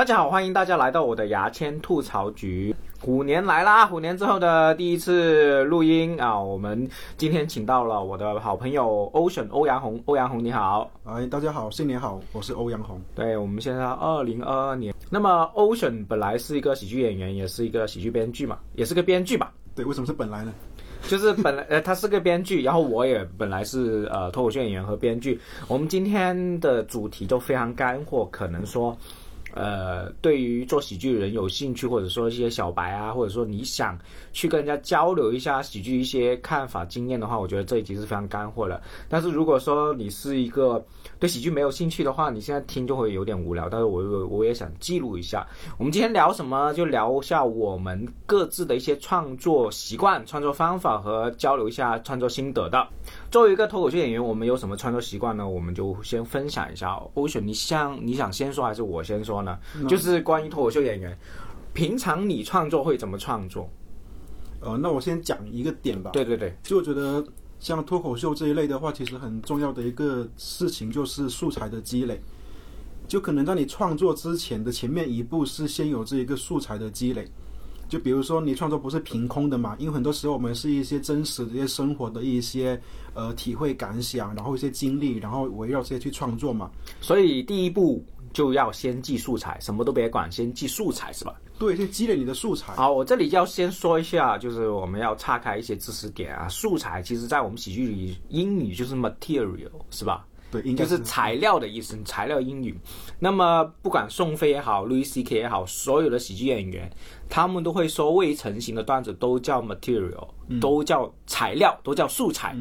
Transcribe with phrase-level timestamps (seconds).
[0.00, 2.74] 大家好，欢迎大家来到我的牙签吐槽局。
[3.02, 6.88] 虎年来啦，虎年之后的第一次录音啊，我们
[7.18, 10.90] 今天请到了我的好朋友 Ocean 欧阳红，欧阳红你好。
[11.04, 12.98] 哎，大家好，新年好，我是欧阳红。
[13.14, 14.94] 对，我们现在二零二二年。
[15.10, 19.52] 那么 Ocean 本来是一个喜剧演员，也是一个喜剧编剧嘛，也是个编剧吧？
[19.74, 20.54] 对，为什么是本来呢？
[21.08, 25.38] 就是本来 呃，他是个编剧，然后我也本来是呃脱口秀演员和编剧。
[25.68, 28.96] 我们今天的主题都非常干货，可能说。
[29.54, 33.98] 呃，对于做喜剧的人有兴趣，或者说一些小白啊，或者说你想
[34.32, 38.80] 去跟人家交流一下喜剧一些看法、经验的话，我觉得这一集是非常干货的。
[39.08, 40.84] 但是如果说你是一个
[41.18, 43.68] 对喜剧没有兴趣的话，你现在听就会有点无聊。
[43.68, 45.46] 但是我我我也想记录一下，
[45.78, 52.86] 我们今天聊什么，就聊一下我们各自的一些创作习惯、创作方法和交流一下创作心得的。
[53.30, 55.48] 作为一个脱口秀演员，我们有什么创作习惯呢？
[55.48, 57.00] 我们就先分享一下。
[57.14, 59.58] 欧选，你想你想先说还是我先说呢？
[59.88, 61.16] 就是关于脱口秀演员，
[61.72, 63.68] 平常你创作会怎么创作？
[64.60, 66.10] 呃，那我先讲一个点吧。
[66.12, 67.24] 对对对，就我觉得
[67.58, 72.20] 像脱口秀这一类的话，其实很重要的一个事情就是素材的积累。
[73.08, 77.26] 就可能在你创作之前的前面一步是先有这一个素材的积累。
[77.88, 79.74] 就比如说，你创作不是凭空的嘛？
[79.80, 82.80] 因为很多时候我们是一些真实的一些生活的一些
[83.14, 86.70] 呃体会感想，然后一些经历，然后围绕这些去创作嘛。
[87.00, 91.34] 所以第一步就要先记素材，什么都别管，先记素材是吧？
[91.58, 92.74] 对，先积累你的素材。
[92.74, 96.48] 好，我这里要先说一下，就是我们要岔开一些知识点啊。
[96.48, 100.26] 素材其实在我们喜剧里，英语就是 material 是吧？
[100.50, 102.76] 对，应该是材料的意思，材料英语。
[103.20, 106.90] 那么不管宋飞也好，Louis C K 也好，所有的喜剧演员，
[107.28, 110.26] 他们都会说未成型的段子都叫 material，
[110.60, 112.56] 都叫材料，都叫素材。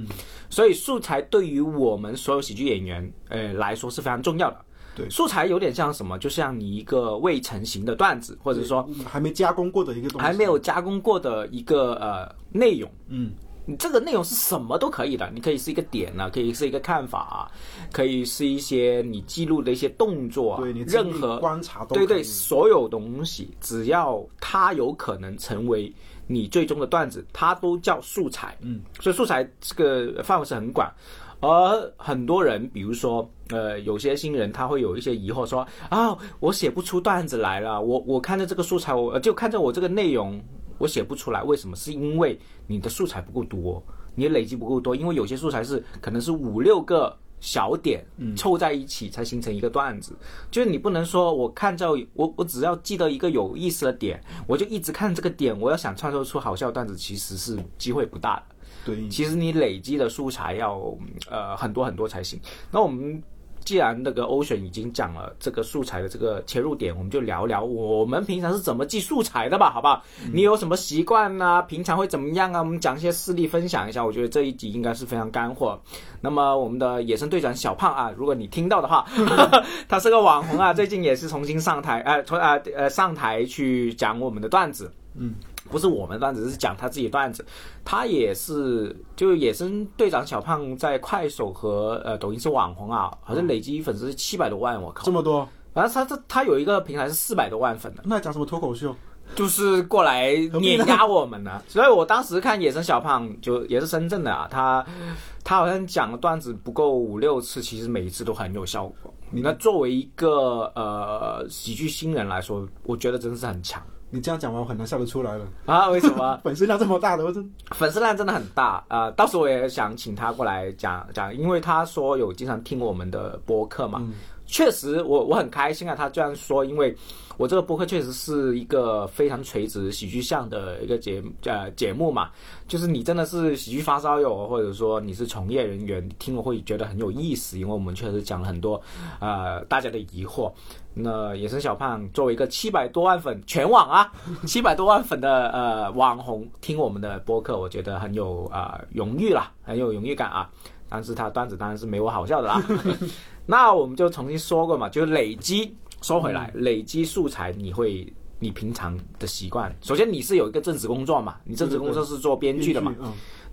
[0.52, 4.66] 所以素材对于我们所有喜剧演员呃来说是非常重要的。
[5.00, 6.17] 对，素材有点像什么？
[6.19, 12.89] 就像你一个未成型的段子，或者说还没加工过的一个东西，还没有加工过的一个呃内容。
[13.08, 13.31] 嗯。
[13.66, 17.52] 你这个内容是什么都可以的，你可以是一个点呢，可以是一个看法，
[17.92, 25.93] 可以是一些你记录的一些动作，对你任何观察都，对对，所有东西，只要它有可能成为
[26.26, 28.58] 你最终的段子，它都叫素材。
[28.61, 30.92] 嗯，所以素材这个范围是很广，
[31.39, 40.42] 而很多人，比如说呃，有些新人他会有一些疑惑，说啊，我写不出段子来了，我我看着这个素材，我就看着我这个内容。
[40.78, 41.76] 我写不出来，为什么？
[41.76, 43.83] 是因为你的素材不够多，
[44.16, 44.95] 你累积不够多。
[44.95, 48.02] 因为有些素材是可能是五六个小点
[48.38, 50.16] 凑在一起才形成一个段子，
[50.49, 58.55] 就是你不能说我看着我我只要记得一个有意思的点，我就一直看这个点，我要想创作出好笑段子，其实是机会不大的。
[58.86, 60.80] 对，其实你累积的素材要
[61.30, 62.40] 呃很多很多才行。
[62.72, 63.22] 那我们。
[63.66, 70.02] 既然那个 Ocean 已经讲了这个素材的这个切入点，我们就聊聊我们平常是怎么记素材的吧，好不好？
[70.34, 71.62] 你有什么习惯呢？
[71.64, 72.60] 平常会怎么样啊？
[72.60, 74.04] 我们讲一些事例分享一下。
[74.04, 75.80] 我觉得这一集应该是非常干货。
[76.20, 79.06] 那么我们的野生队长小胖啊，如果你听到的话，
[79.88, 85.36] 他是个网红啊，最近也是重新上台，呃，从啊呃上台去讲我们的段子，嗯。
[85.69, 87.45] 不是我们段子，是讲他自己段子。
[87.85, 95.47] 他也是，就野生队长小胖在快手和呃抖音是网红啊，好像累积粉丝是七百多万，我靠，这么多。
[95.73, 98.03] 反正他他他有一个平台是四百多万粉的。
[98.05, 98.95] 那讲什么脱口秀？
[99.35, 101.61] 就是过来碾压我们呢。
[101.69, 104.83] 所以我当时看野生小胖，就也是深圳的啊，他
[105.43, 109.13] 他好像讲的段子不够五六次，其实每一次都很有效果。
[109.31, 113.80] 那作为一个呃喜剧新人来说，我觉得真的是很强。
[114.11, 115.89] 你这样讲完，我很难笑得出来了啊！
[115.89, 116.39] 为什么？
[116.43, 119.11] 粉丝量这么大的，我真粉丝量真的很大啊！
[119.11, 124.02] 到时候我也想请他过来讲讲，因为他说有经常听我们的播客嘛。
[124.48, 125.93] 确实，我我很开心啊！
[125.95, 126.95] 他这样说，因为
[127.37, 132.31] 我这个播客确实是一个非常垂直喜剧向的一个节呃节目嘛。
[132.68, 138.81] 就是你真的是喜剧发烧友，或者说你是从业人员，听了会觉得很有意思，因为我们确实讲了很多
[139.19, 140.51] 呃大家的疑惑。
[141.01, 144.12] 那野生小胖作为一个七百多万粉全网啊，
[144.46, 150.50] 七百多万粉的呃网红，听我们的播客，我觉得很有啊荣誉啦，很有荣誉感啊。
[150.88, 152.63] 但是他段子当然是没我好笑的啦。
[153.46, 159.75] 那我们就重新说过嘛，就累积说回来，累积素材，你会你平常的习惯。
[159.81, 162.96] 首先你是有一个正职工作嘛，你正职工作是做编剧的嘛，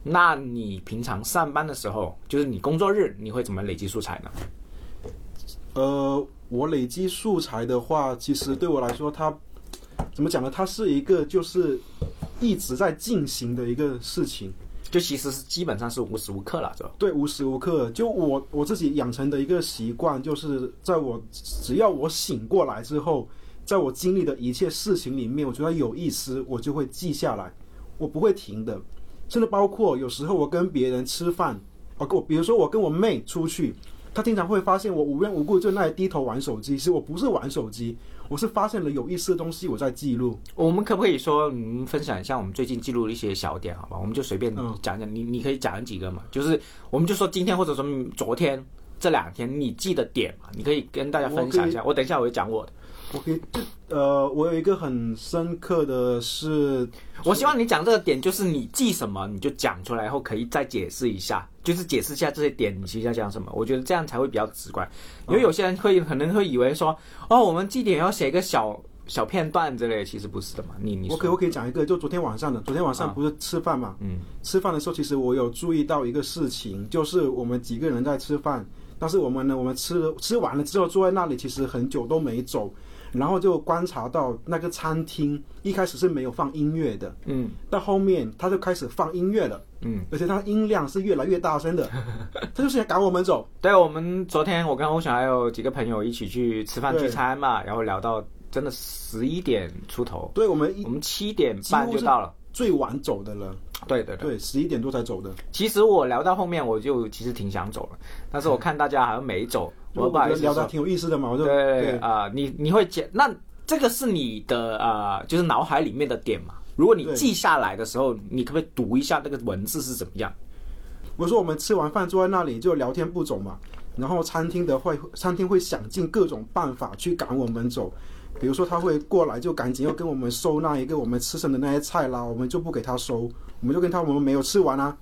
[0.02, 4.30] 那你平常上班的时候，就是你工作日，你会怎么累积素材呢？
[5.74, 9.36] 呃，我累积素材的话，其实对我来说，它
[10.14, 10.50] 怎么讲呢？
[10.50, 11.78] 它是一个就是
[12.40, 14.52] 一直在进行的一个事情。
[14.88, 17.90] 就其实是基本上是无时无刻了，就对，无时无刻。
[17.90, 23.28] 就我我自己养成的一个习惯，就是在我只要我醒过来之后，
[23.64, 27.52] 在我经历的一切事情里面，我觉得有意思，我就会记下来，
[27.98, 28.80] 我不会停的。
[29.28, 31.60] 甚至包括有时候我跟别人吃饭，
[31.98, 33.74] 包括比如说我跟我妹出去，
[34.16, 36.72] 她经常会发现我无缘无故就那里低头玩手机。
[36.72, 37.94] 其实我不是玩手机，
[38.30, 40.40] 我是发现了有意思的东西，我在记录。
[40.54, 43.98] 我们可不可以说，嗯，分享一下我们最近记录的一些小点，好吧？
[44.00, 46.22] 我们就随便嗯讲讲，你你可以讲几个嘛？
[46.30, 46.58] 就是
[46.88, 47.84] 我们就说今天或者说
[48.16, 48.64] 昨天
[48.98, 51.84] 这两天你记的点嘛，你可以跟大家分享一下。
[51.84, 52.72] 我等一下我会讲我的。
[53.12, 56.88] 我可以，就呃，我有一个很深刻的是，
[57.24, 63.52] 我希望你讲这个点，就是你记什么你就讲出来，然后可以再解释一下，就是解释一下这些点你其实要讲什么。
[63.54, 64.88] 我觉得这样才会比较直观，
[65.28, 66.96] 因为有些人会可能会以为说，
[67.30, 70.70] 哦，我们记点要写一个小小片段之类的，其实不是的嘛。
[70.80, 78.66] 你你我可以我可以讲一个，就昨天晚上的，昨天晚上不是吃饭嘛，嗯，吃饭的时候，其实我有注意到一个事情，就是我们几个人在吃饭，
[78.98, 82.72] 但是我们呢，我们吃了吃完了之后坐在那里，其实很久都没走，
[83.12, 87.50] 然后就观察到那个餐厅一开始是没有放音乐的，嗯。
[87.70, 91.88] 到后面他就开始放音乐了，嗯，而且他音量是越来越大声的，
[92.54, 102.32] 他就是想赶我们走，对，我们昨天我跟欧翔还有几个朋友一起去吃饭聚餐嘛，然后聊到真的十一点出头，对我们我们七点半就到了。
[102.52, 103.54] 最晚走的了，
[103.86, 107.98] 对对对，对，十一点多才走的，其实我聊到后面我就其实挺想走了，
[108.32, 110.64] 但是我 看大家好像没走，我不好意思聊得。
[110.66, 113.34] 挺有意思的嘛，我就对啊、你你会讲，那
[113.66, 116.54] 这个是你的呃，就是脑海里面的点嘛？
[116.76, 120.32] 如果你记下来的时候，你可不可以读一下那个文字是怎么样？
[121.16, 123.56] 比如说我们吃完饭坐在那里就聊天不走嘛，
[123.96, 127.90] 然后餐厅的会餐厅会想尽各种办法去赶我们走，
[128.38, 133.20] 比如说他会过来就赶紧要跟我们收那一个我们吃剩的那些菜啦，我们就不给他收，
[133.60, 134.94] 我们就跟他我们没有吃完啊，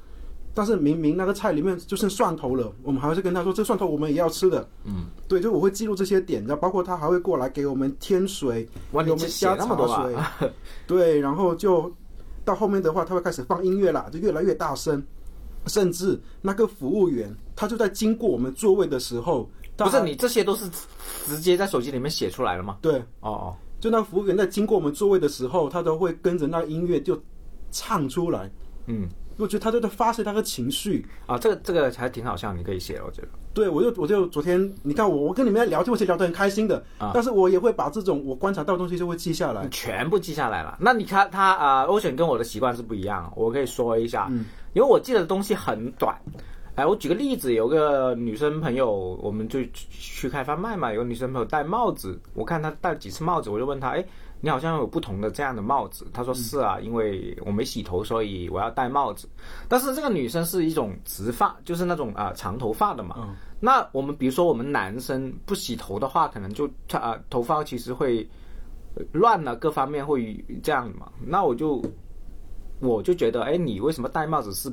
[0.54, 10.14] 但是明明那个菜里面就剩蒜头了，我们还是跟他说这蒜头我们也要吃的，嗯，对，就我会记录这些点，然后包括他还会过来给我们添水，我们加那么多茶水。
[10.14, 10.32] 啊？
[10.86, 11.92] 对，然后就
[12.44, 15.02] 到后面的话，他会开始放音乐啦，就越来越大声，
[15.66, 20.70] 甚至那个服务员他就在经过我们座位的时候，不是你这些都是
[21.26, 22.78] 直接在手机里面写出来了吗？
[22.80, 27.20] 对，哦哦，就那服务员在经过我们座位的时候，他都会跟着那个音乐就
[27.72, 28.48] 唱出来，
[28.86, 31.06] 嗯，我觉得他就在发泄他的情绪。
[31.26, 33.28] 啊，这个这个还挺好笑，你可以写，我觉得。
[33.52, 39.66] 对，我就我就昨天，你看我我跟你们在聊天，我其实聊得很开心的，啊但是我也会把这种我观察到的东西就会记下来。
[39.70, 40.76] 全部记下来了。
[40.80, 46.16] 那你看他啊，欧选跟我的习惯是不一样，我可以说一下，嗯因为我记得的东西很短。
[46.74, 54.04] 哎，我举个例子，有个女生朋友，我们就去去开贩卖嘛，有个女生朋友戴帽子，我看她戴了几次帽子，我就问她，哎，
[54.44, 56.06] 你好像有不同的这样的帽子。
[56.12, 59.26] 他说是啊，因为我没洗头，所以我要戴帽子。
[59.68, 63.16] 但是这个女生是一种直发，就是那种啊、长头发的嘛。
[63.18, 68.28] 嗯那我们比如说我们男生不洗头的话，可能就他啊、头发其实会
[68.94, 71.10] 呃乱了，各方面会这样嘛。
[71.24, 71.82] 那我就
[72.80, 74.70] 我就觉得，哎，你为什么戴帽子是？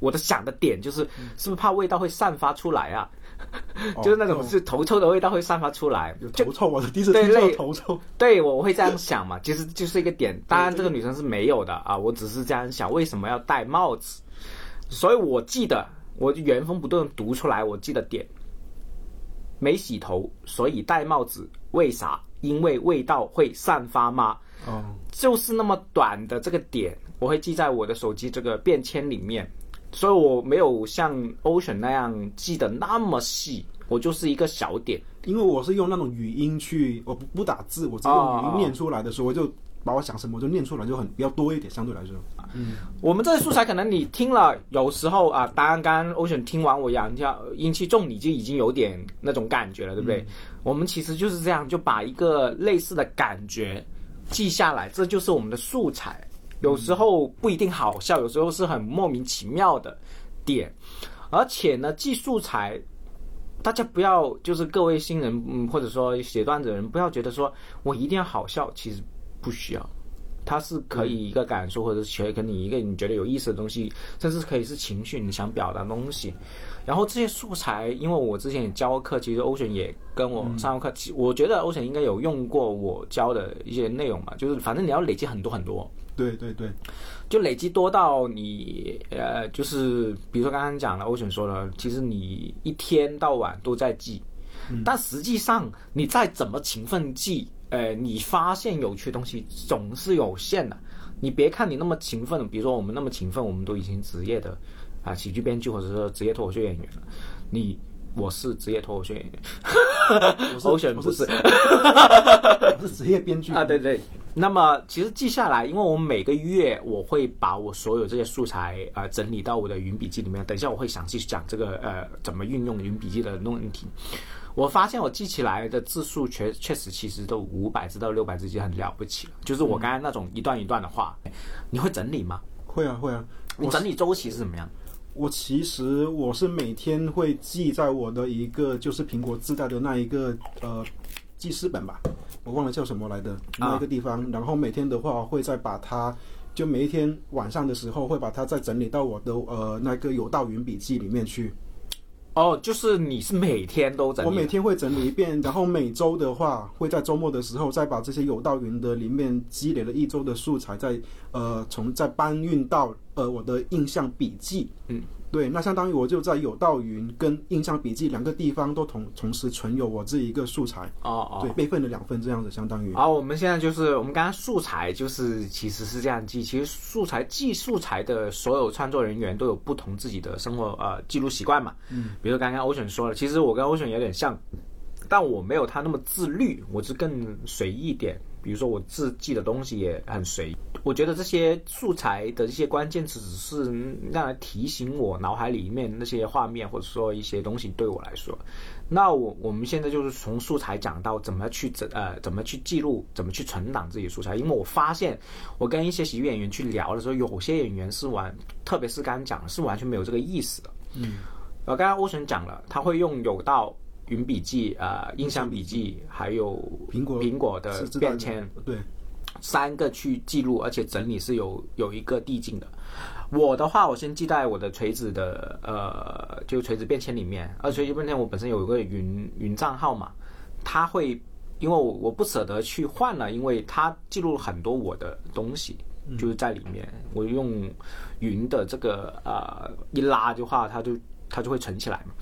[0.00, 1.00] 我的想的点就是，
[1.38, 3.08] 是不是怕味道会散发出来啊？
[4.02, 7.98] 就是那种哦是头臭的味道会散发出来，就有头臭，我第一次听说类头臭。
[8.16, 10.40] 对我会这样想嘛，其实就是一个点。
[10.46, 14.22] 当然，这个女生是没有的啊，我只是这样想，为什么要戴帽子？
[14.88, 15.86] 所以我记得，
[16.16, 18.26] 我就原封不动地读出来，我记得点。
[19.58, 22.20] 没洗头，所以戴帽子，为啥？
[22.40, 24.36] 因为味道会散发吗？
[24.66, 29.50] 哦，就是那么短的这个点，我会记在我的手机这个便签里面，
[29.94, 35.00] 所以我没有像 Ocean 那样记得那么细，我就是一个小点。
[35.24, 39.50] 因为我是用那种语音去，我不不打字，我直接用语音念出来的时候，我就
[39.82, 42.14] 把我想什么就念出来，就很比较多一点，相对来说。
[42.52, 50.24] 嗯我们这些素材可能你听了，有时候啊，当然刚刚 Ocean 听完我讲叫阴气重，你就已经有点那种感觉了，对不对？
[50.62, 53.82] 我们其实就是这样，就把一个类似的感觉
[54.28, 56.22] 记下来，这就是我们的素材。
[56.64, 59.94] 有时候不一定好笑，有时候是很莫名其妙的
[60.46, 60.74] 点，
[61.30, 62.80] 而且呢，记素材。
[63.62, 67.52] 大家不要，就是各位新人，嗯，或者说写段子的人，不要觉得说
[67.82, 69.02] 我一定要好笑，其实
[69.42, 69.90] 不需要。
[70.44, 76.32] 它是可以一个感受，或者是可你一个你觉得有意思的东西，甚至可以是情绪你想表达的东西。
[76.86, 86.70] 然后这些素材，因为我之前也教课，其实欧选也跟我上过课，其我觉得欧选应该有用过我教的一些内容嘛，就是反正你要累积很多很多，对对对，
[87.30, 94.22] 就累积多到你呃，就是比如说刚刚讲了，欧选说了，其实你一天到晚都在记，
[94.84, 100.76] 但实际上你再怎么勤奋记，呃，你发现有趣的东西总是有限的。
[101.20, 104.56] 你别看你那么勤奋，比如说我们那么勤奋，我们都已经职业的
[105.02, 107.02] 啊喜剧编剧或者说职业脱口秀演员了，
[107.50, 107.76] 你
[108.14, 109.32] 我是职业脱口秀演员，
[110.54, 114.00] 我是欧选不是是我是职业编剧 啊，对对。
[114.36, 120.44] 那么其实记下来，因为我每个月我会把我所有这些素材呃整理到我的云笔记里面。
[120.44, 123.86] 等一下我会详细讲这个呃怎么运用云笔记的问题。
[124.54, 129.32] 我发现我记起来的字数确确实其实都五百字到六百字就很了不起了。
[129.44, 131.16] 就是我刚才那种一段一段的话，
[131.70, 132.40] 你会整理吗？
[132.64, 133.24] 会啊会啊，
[133.58, 134.68] 你整理周期是怎么样？
[135.12, 140.84] 我其实我是每天会记在我的一个就是苹果自带的那一个呃
[141.36, 142.00] 记事本吧，
[142.44, 144.28] 我忘了叫什么来的那一个地方。
[144.30, 146.16] 然后每天的话会再把它，
[146.54, 151.52] 就每一天晚上的时候会把它再整理到我的呃那个有道云笔记里面去。
[152.34, 154.28] 哦，就是你是每天都整理？
[154.28, 161.00] 我每天会整理一遍，然后每周的话会在周末的时候再把这些有道云的里面积累了一周的素材再
[161.30, 164.70] 呃从再搬运到呃我的印象笔记。
[164.88, 170.82] 嗯，对，那相当于我就在有道云跟印象笔记两个地方都同同时存有我这一个素材。
[171.02, 172.92] 哦哦，对，备份了两份这样子，相当于。
[172.94, 181.74] 好，我们现在就是我们刚刚素材就是其实是这样记，其实素材记素材的所有创作人员都有不同自己的生活呃记录习惯嘛。
[181.90, 184.38] 嗯，比如刚刚欧选说了，其实我跟欧选有点像，
[185.08, 188.20] 但我没有他那么自律，我是更随意一点。
[188.44, 193.64] 比如说我字记的东西也很随意，我觉得这些素材的这些关键词只是
[194.12, 198.38] 让来提醒我脑海里面那些画面或者说一些东西对我来说。
[198.86, 204.36] 那我我们现在就是从素材讲到怎么去整呃怎么去记录，怎么去存档自己素材。
[204.36, 205.18] 因为我发现
[205.56, 210.70] 我跟一些喜剧演员去聊的时候，有些演员是完，特别是刚刚讲的是完全没有这个意思的。
[210.96, 211.14] 嗯，
[211.64, 213.74] 呃，刚刚欧神讲了，他会用有道。
[214.08, 216.56] 云笔记、呃，印象笔记，还有
[216.90, 218.76] 苹果苹果的便签，对，
[219.40, 222.66] 三个去记录，而且整理是有有一个递进的。
[223.30, 227.52] 我的话，我先记在我的锤子的呃，就锤子便签里面。
[227.58, 230.12] 而锤子便签我本身有一个云云账号嘛，
[230.62, 231.20] 它会
[231.58, 235.78] 因为我我不舍得去换了，因为它记录了很多我的东西，
[236.18, 236.86] 就是在里面。
[237.12, 237.68] 我用
[238.20, 240.96] 云的这个呃一拉的话，它就
[241.28, 242.12] 它就会存起来嘛。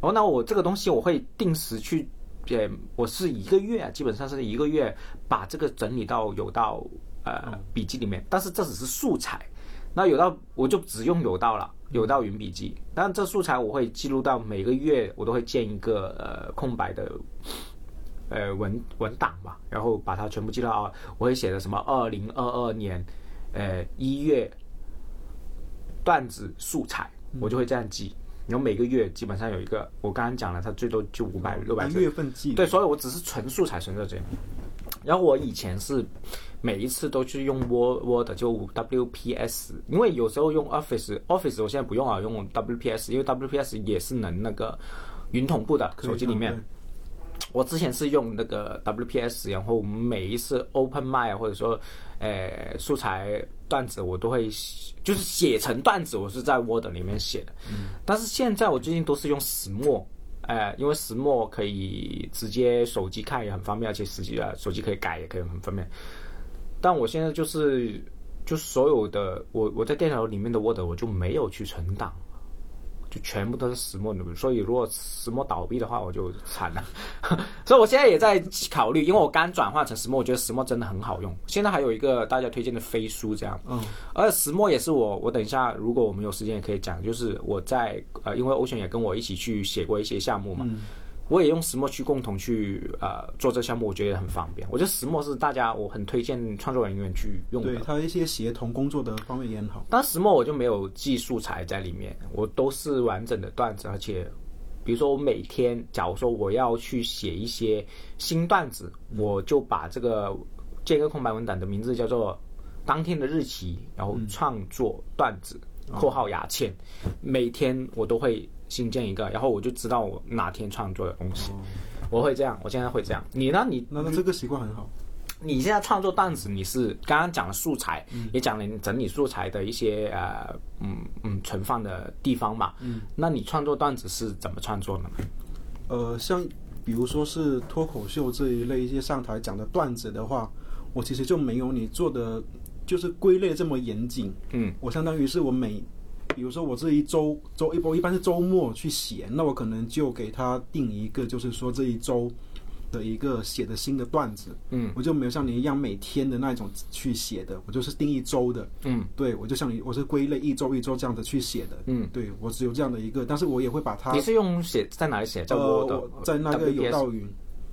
[0.00, 2.08] 然后呢，我这个东西我会定时去，
[2.48, 4.94] 呃，我是一个月，基本上是一个月
[5.28, 6.84] 把这个整理到有道
[7.24, 9.40] 呃笔记里面，但是这只是素材，
[9.94, 17.10] 那有道我就只用有道了，有道云笔记，但这素材我会记录到每个月我都会建一个呃空白的
[18.28, 23.04] 呃文文档吧，然后把它全部记到啊，我会写的什么二零二二年
[23.54, 24.50] 呃一月
[26.04, 27.10] 段子素材，
[27.40, 28.14] 我就会这样记。
[28.46, 32.54] 然后每个月基本上有一个，我刚刚讲了，它最多就五百六百月份计。
[32.54, 34.22] 对，所以我只是纯素材存在这里。
[35.04, 36.04] 然后我以前是
[36.60, 44.76] 每一次都去用 Word Word 就 WPS，因为有时候用 Office Office 我现在不用啊，用 WPS，因为 WPS 也是能那个
[45.32, 46.60] 云同步的，手机里面。
[47.52, 51.78] 我之前是用那个 WPS，然后每一次 Open m i 或者说
[52.18, 54.48] 呃素材段子，我都会
[55.04, 57.52] 就是写成段子，我是在 Word 里面写的。
[58.04, 60.06] 但是现在我最近都是用石墨，
[60.42, 65.88] 呃，因为石墨可以直接手机看也很方便，而且实际啊手机可以改也可以很方便。
[66.80, 68.02] 但我现在就是
[68.44, 72.14] 就所有的我我在电脑里面的 Word 我就没有去存档。
[73.16, 76.84] 就全部都是石墨的，所以如果石墨倒闭的话，我就惨了。
[77.64, 78.38] 所以我现在也在
[78.70, 81.34] 考虑，因为我刚转化成石墨，我觉得石墨真的很好用。
[81.46, 83.80] 现在还有一个大家推荐的飞书这样，嗯，
[84.14, 90.66] 而石墨也是我，我等一下如果我们有时间也可以讲，就是我在呃，因为欧选也跟我一起去写过一些项目嘛，
[91.28, 94.66] 我也用石墨去共同去呃做这项目，我觉得很方便。
[94.70, 97.82] 我觉得石墨是大家我很推荐创作人员去用的对。
[97.82, 99.84] 它一些协同工作的方面也很好。
[99.90, 104.30] 但石墨我就没有记素材在里面，我都是完整的段子，而且
[104.84, 107.84] 比如说我每天，假如说我要去写一些
[108.18, 110.36] 新段子，我就把这个
[110.84, 112.38] 建个空白文档的名字叫做
[112.84, 115.60] 当天的日期，然后创作段子
[115.98, 116.72] （括号牙签），
[117.20, 121.52] 每天我都会新建一个，然后我就知道我哪天创作的东西，
[122.10, 123.24] 我会这样，我现在会这样。
[123.32, 123.66] 你呢？
[123.68, 124.88] 你那那这个习惯很好。
[125.38, 132.72] 你现在创作段子，你是刚刚讲了素材，也讲了你整理素材的一些呃嗯嗯存放的地方嘛。
[132.80, 135.10] 嗯，那你创作段子是怎么创作的呢？
[135.88, 136.42] 呃，像
[136.86, 140.50] 比如说是脱口秀这一类一些上台讲的段子的话，
[140.94, 142.42] 我其实就没有你做的
[142.86, 144.32] 就是归类这么严谨。
[144.52, 145.84] 嗯，我相当于是我每，
[146.34, 152.30] 比如说我这一周周一我一般是周末去写，那我可能就给他定一个，就是说这一周
[152.92, 154.90] 的一个写的新的段子，嗯。
[154.94, 165.44] 我就没有像你一样每天的那种去写的，我就是定一周的，嗯对我就像你，我是归类一周一周这样的去写的，嗯，对我只有这样的一个，但是我也会把它你是用写在哪里写？
[165.44, 167.28] 在我在那个有道云，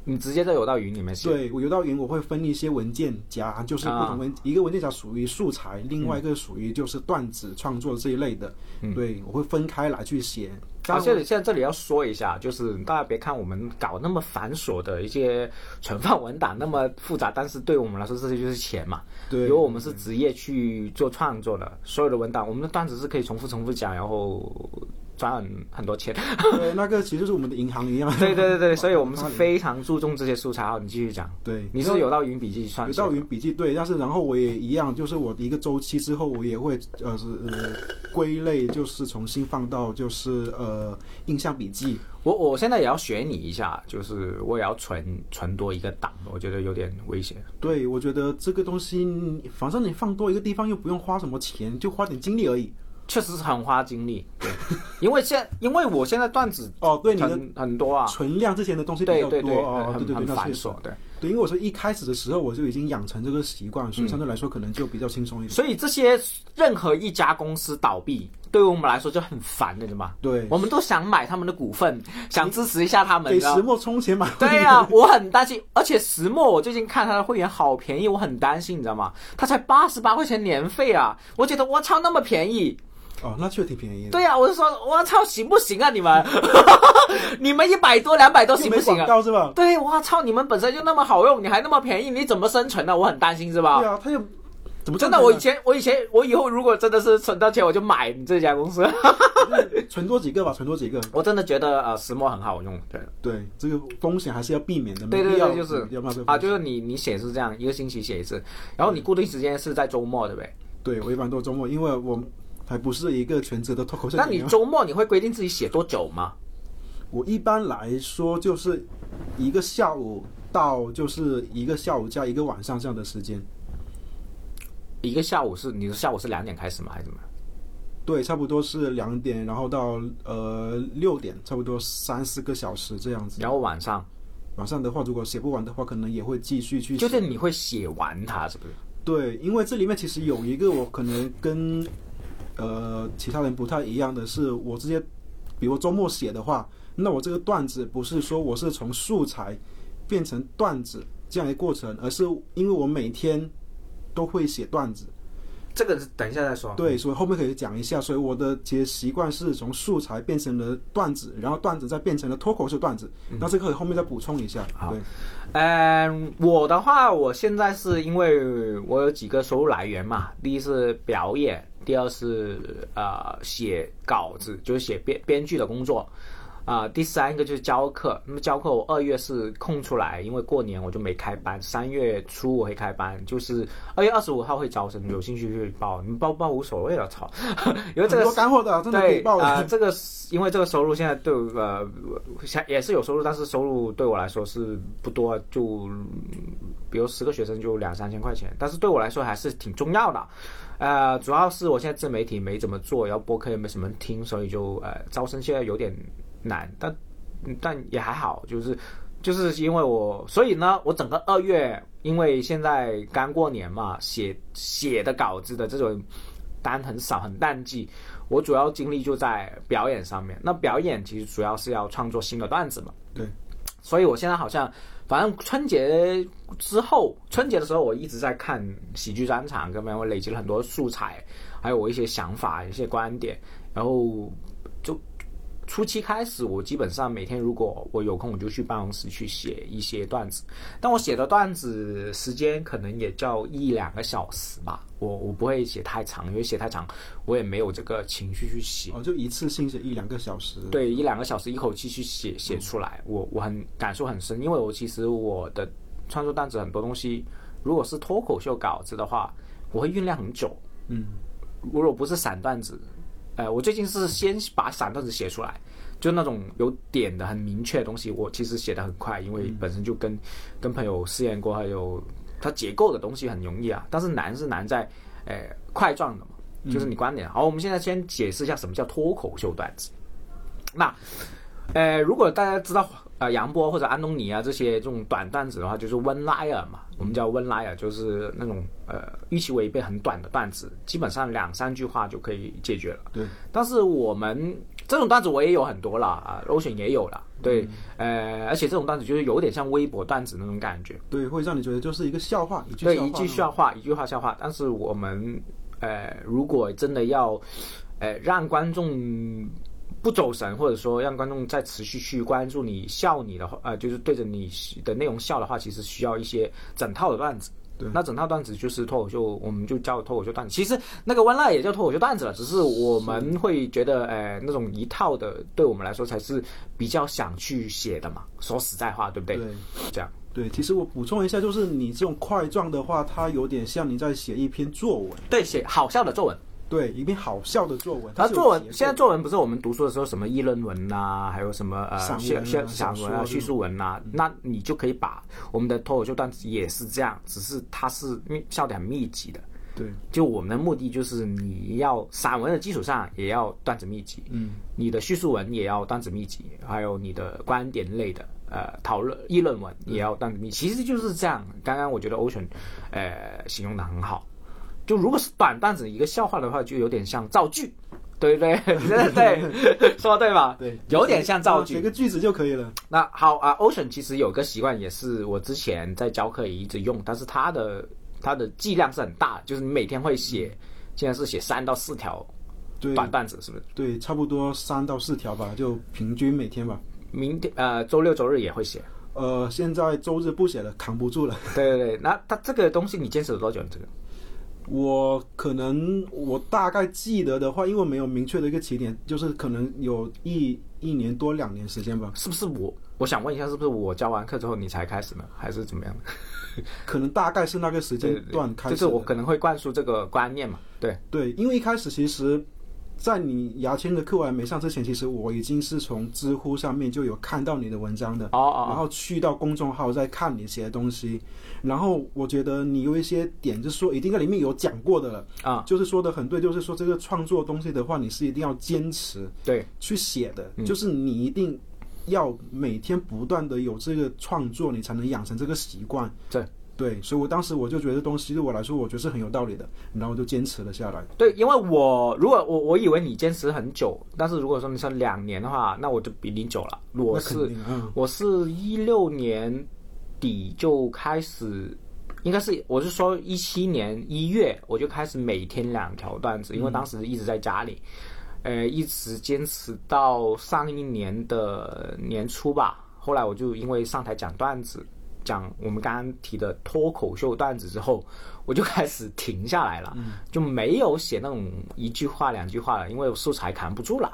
[0.05, 1.29] 你直接在有道云里面写。
[1.29, 10.51] 对我有道云我会分一些文件夹，就是不啊同文、一个文件夹属于素材，另外一个属于就是段子创作这一类的，嗯对我会分开来去写。
[10.86, 19.01] 而当然且现在这里要说一下，就是大家别看我们搞那么繁琐的一些存放文档那么复杂，但是对我们来说这些就是钱嘛。
[19.29, 24.53] 对，因为我们是职业去做创作的，所有的文档，我们的段子是可以重复重复讲，然后
[25.24, 26.13] 赚很多钱。
[26.51, 28.13] 对那个其实就是我们的银行一样。
[28.20, 30.63] 对对对对， 所以我们是非常注重这些素材。
[30.65, 31.30] 好，你继续讲。
[31.44, 37.70] 对，你是有到云笔记算有到云笔记对，但是然后我也一样，就是我一个周期之后，我也会呃是呃
[38.12, 41.98] 归类，就是重新放到就是呃印象笔记。
[42.24, 47.38] 我我现在也要学你一下，就是我也要存存多一个档，我觉得有点危险。
[47.60, 49.06] 对，我觉得这个东西，
[49.53, 52.72] 反正你放多一个地方又不用花什么钱，就花点精力而已。
[53.07, 54.50] 确实是很花精力，对，
[55.00, 60.91] 因为现因为我现在段子哦，对，你的很很多啊，存量这些的东西比较多对对对，哦，对对对，很很繁琐，对。
[61.19, 65.50] 对，因为我说一开始的时候我就已经养成这个习惯，嗯所以相对来说可能就比较轻松一点。
[65.50, 66.19] 所以这些
[66.53, 70.12] 任何一家公司倒闭，对于我们来说就很烦的，对吗？
[70.22, 74.29] 对，我们都想买他们的股份，想支持一下他们，给石墨充钱买。
[74.38, 79.13] 对呀、我很担心，而且石墨我最近看他的会员好便宜，我很担心，你知道吗？
[79.38, 81.17] 他才八十八块钱年费啊！
[81.38, 82.77] 我觉得我操那么便宜，
[83.24, 84.12] 哦，那确实挺便宜的。
[84.12, 86.24] 对呀、我就说我操行不行啊你们？
[87.39, 89.22] 你们一百多两百多行不行啊？
[89.22, 89.51] 是吧？
[89.56, 92.96] 对，我操，你们本身就那么好用，你还那么便宜，你怎么生存呢？
[92.98, 93.80] 我很担心是吧？
[93.80, 94.22] 对啊，他又
[94.84, 98.86] 怎么真的，我以前我以前我以后如果真的是存到钱，我就买你这家公司。
[99.89, 101.00] 存多几个吧，存多几个。
[101.12, 103.00] 我真的觉得呃石墨很好用，对。
[103.22, 105.06] 对，这个风险还是要避免的。
[105.08, 105.88] 对对要对，就是
[106.25, 108.42] 啊，就是你你写是这样，一个星期写一次，
[108.77, 110.53] 然后你固定时间是在周末，对不对？
[110.84, 112.20] 对我一般都周末，因为我
[112.74, 114.46] 还不是一个全职的脱口秀那演员。
[114.46, 116.34] 你周末你会规定自己写多久吗？
[117.12, 118.84] 我一般来说就是
[119.38, 123.39] 一个下午到就是一个下午加一个晚上这样的时间。
[125.03, 126.92] 一个下午是你的下午是两点开始吗？
[126.92, 127.20] 还是怎么？
[128.05, 133.40] 对，差不多是两点，然后到呃六点，差不多三四个小时这样子。
[133.40, 134.03] 然后晚上
[134.55, 137.00] 晚上的话，如果写不完的话，可能也会继续去写。
[137.00, 138.74] 就是你会写完它，是不是？
[139.05, 141.86] 对，因为这里面其实有一个我可能跟
[142.57, 145.00] 呃其他人不太一样的是，我直接
[145.59, 149.57] 比如周末写的话，那我这个段子不是说我是从素材
[150.07, 153.50] 变成段子这样一个过程，而是因为我每天
[154.13, 155.05] 都会写段子，
[155.74, 156.74] 这个是等一下再说。
[156.75, 158.00] 对，所以后面可以讲一下。
[158.00, 163.12] 所以我的其实习惯是从素材变成了段子，然后段子再变成了脱口秀段子。
[163.40, 164.66] 那这个后面再补充一下。
[164.74, 165.01] 好对，
[165.53, 172.59] 嗯，我的话，我现在是因为我有几个收入来源嘛，第一是表演，第二是
[172.94, 176.07] 呃写稿子，就是写编编剧的工作。
[176.66, 178.22] 啊、第三个就是教课。
[178.26, 181.62] 那么教课我二月是空出来，因为过年我就没开班。
[181.62, 187.30] 三月初我会开班，就是二月二十五号会招生，有兴趣去报，你报不报无所谓了，操！
[187.96, 189.44] 因为这个多干货的， 真的可以报的。
[189.44, 189.94] 啊、这个
[190.32, 191.86] 因为这个收入现在对我呃
[192.44, 196.08] 现也是有收入，但是收入对我来说是不多，就嗯
[196.90, 200.28] 比如十个学生就两三千块钱，但是对我来说还是挺重要的。
[200.78, 205.96] 呃，主要是我现在自媒体没怎么做，然后播客也没什么人听，所以就呃招生现在有点
[206.44, 206.96] 难，但
[207.46, 208.77] 嗯但也还好，就是
[209.22, 216.01] 就是因为我，所以呢，我整个二月，因为现在刚过年嘛，写写的稿子的这种
[216.62, 217.90] 单很少，很淡季。
[218.29, 220.40] 我主要精力就在表演上面。
[220.42, 222.94] 那表演其实主要是要创作新的段子嘛。
[223.14, 223.27] 对。
[223.82, 224.72] 所以我现在好像，
[225.08, 226.25] 反正春节
[226.58, 231.22] 之后，春节的时候我一直在看喜剧专场，跟我累积了很多素材，
[231.62, 233.38] 还有我一些想法、一些观点，
[233.74, 234.32] 然后就
[235.66, 240.44] 初期开始，我基本上每天如果我有空，我就去办公室去写一些段子。
[240.80, 246.88] 但我写的段子时间可能也就一两个小时吧，我我不会写太长，因为写太长
[247.26, 248.92] 我也没有这个情绪去写。
[248.94, 250.60] 哦，就一次性写一两个小时。
[250.72, 255.70] 对，一两个小时一口气去写写出来，我我很感受很深，因为我其实我的
[256.10, 257.26] 创作段子很多东西，
[257.64, 259.34] 如果是脱口秀稿子的话，
[259.72, 260.56] 我会酝酿很久。
[260.90, 261.06] 嗯，
[261.62, 262.80] 如果不是散段子，
[263.35, 265.59] 呃，我最近是先把散段子写出来，
[266.00, 270.17] 就那种有点的很明确的东西，我其实写的很快，因为本身就跟
[270.61, 272.01] 跟朋友试验过，还有
[272.39, 274.87] 它结构的东西很容易啊，但是难是难在，
[275.25, 276.31] 呃，块状的嘛，
[276.72, 277.29] 就是你观点。
[277.29, 279.91] 好，我们现在先解释一下什么叫脱口秀段子。
[280.75, 280.93] 那
[281.74, 282.88] 呃，如果大家知道
[283.20, 293.00] 呃杨波或者安东尼啊这些这种短段子的话，就是 one liner 嘛，我们叫 one liner，就是那种呃预期违背很短的段子，基本上两三句话就可以解决了。
[293.14, 294.56] 对，但是我们
[294.88, 304.36] 这种段子我也有很多了啊，Ocean 也有了，对，呃，而且这种段子就是有点像微博段子那种感觉，对，会让你觉得就是一个笑话，一句对，笑话一句笑话，一句话笑话。
[304.40, 305.42] 但是我们
[305.80, 307.40] 呃，如果真的要
[308.00, 309.50] 呃让观众
[310.03, 314.51] 不走神，或者说让观众再持续去关注你笑你的话，呃，就是对着你
[314.83, 317.50] 的内容笑的话，其实需要一些整套的段子。
[317.75, 320.53] 对那整套段子就是脱口秀，我们就叫脱口秀段子。
[320.53, 326.44] 其实那个 one line 也叫脱口秀段子了，只是我们会觉得，呃，那种一套的，对我们来说才是
[326.77, 328.25] 比较想去写的嘛。
[328.39, 329.37] 说实在话，对不对？
[329.37, 329.48] 对
[329.92, 330.07] 这样。
[330.33, 336.37] 对，其实我补充一下，就是你这种块状的话，它有点像你在写一篇作文，对，写好笑的作文。
[336.74, 338.14] 对，一篇好笑的作文。
[338.16, 349.40] 它它是有作文现在作文不是我们读书的时候什么议论文呐、还有什么呃叙散文啊散文啊、叙述文呐、那你就可以把我们的脱口秀段子也是这样，只是它是密笑点很密集的。
[349.75, 361.44] 对就我们的目的就是你要散文的基础上也要段子密集，嗯，你的叙述文也要段子密集，还有你的观点类的呃讨论议论文也要段子密集，其实就是这样。
[361.64, 362.46] 刚刚我觉得 Ocean
[362.92, 364.27] 呃形容的很好，
[364.85, 367.74] 就如果是短段子一个笑话的话，就有点像造句，
[368.19, 368.57] 对不对？
[369.13, 370.55] 对对，说得对吧？
[370.59, 371.81] 对，有点像造句写。
[371.81, 372.72] 个句子就可以了。
[372.89, 377.87] 那好啊，Ocean 其实有个习惯，也是我之前在教课也一直用，但是它的
[378.22, 380.51] 它的剂量是很大，就是你每天会写，
[380.96, 382.25] 现在是写三到四条
[382.79, 383.63] 对短段子，是不是？
[383.74, 386.79] 对，差不多三到四条吧，就平均每天吧。
[387.11, 388.81] 明天呃周六周日也会写。
[389.13, 391.37] 呃，现在周日不写了，扛不住了。
[391.53, 393.61] 对对对，那它这个东西你坚持了多久？
[393.69, 393.85] 这个
[394.68, 402.74] 我可能我大概记得的话，因为没有明确的一个起点，就是可能有一一年多两年时间吧，是不是我？
[402.98, 405.96] 我想问一下，是不是我教完课之后你才开始呢，还是怎么样？
[406.86, 408.80] 可能大概是那个时间段开始的。
[408.80, 410.60] 就是我可能会灌输这个观念嘛。
[410.80, 412.44] 对，对，因为一开始其实，
[412.98, 421.20] 在你牙签的课我还没上之前，其实我已经是从知乎上面就有看到你的文章的，哦哦然后去到公众号再看你写的东西，
[421.62, 429.66] 然后我觉得你有一些点，就是说一定在里面有讲过的了，啊，就是说的很对，就是说这个创作东西的话，你是一定要坚持对。
[429.79, 430.66] 去写的，嗯。
[430.66, 431.60] 就是你一定
[432.06, 436.10] 要每天不断的有这个创作，你才能养成这个习惯。
[436.29, 441.03] 对对，所以我当时我就觉得东西对我来说，我觉得是很有道理的，然后就坚持了下来。
[441.18, 446.79] 对，因为我如果我我以为你坚持很久，但是如果说你说两年的话，那我就比你久了。
[446.94, 449.68] 我是嗯，我是一六年
[450.20, 451.77] 底就开始，
[452.24, 457.79] 应该是我是说一七年一月我就开始每天两条段子，因为当时一直在家里，
[458.42, 462.79] 呃，一直坚持到上一年的年初吧。
[462.98, 464.83] 后来我就因为上台讲段子，
[465.24, 468.03] 讲我们刚刚提的脱口秀段子之后，
[468.46, 469.96] 我就开始停下来了，
[470.31, 474.12] 就没有写那种一句话两句话了，因为素材扛不住了，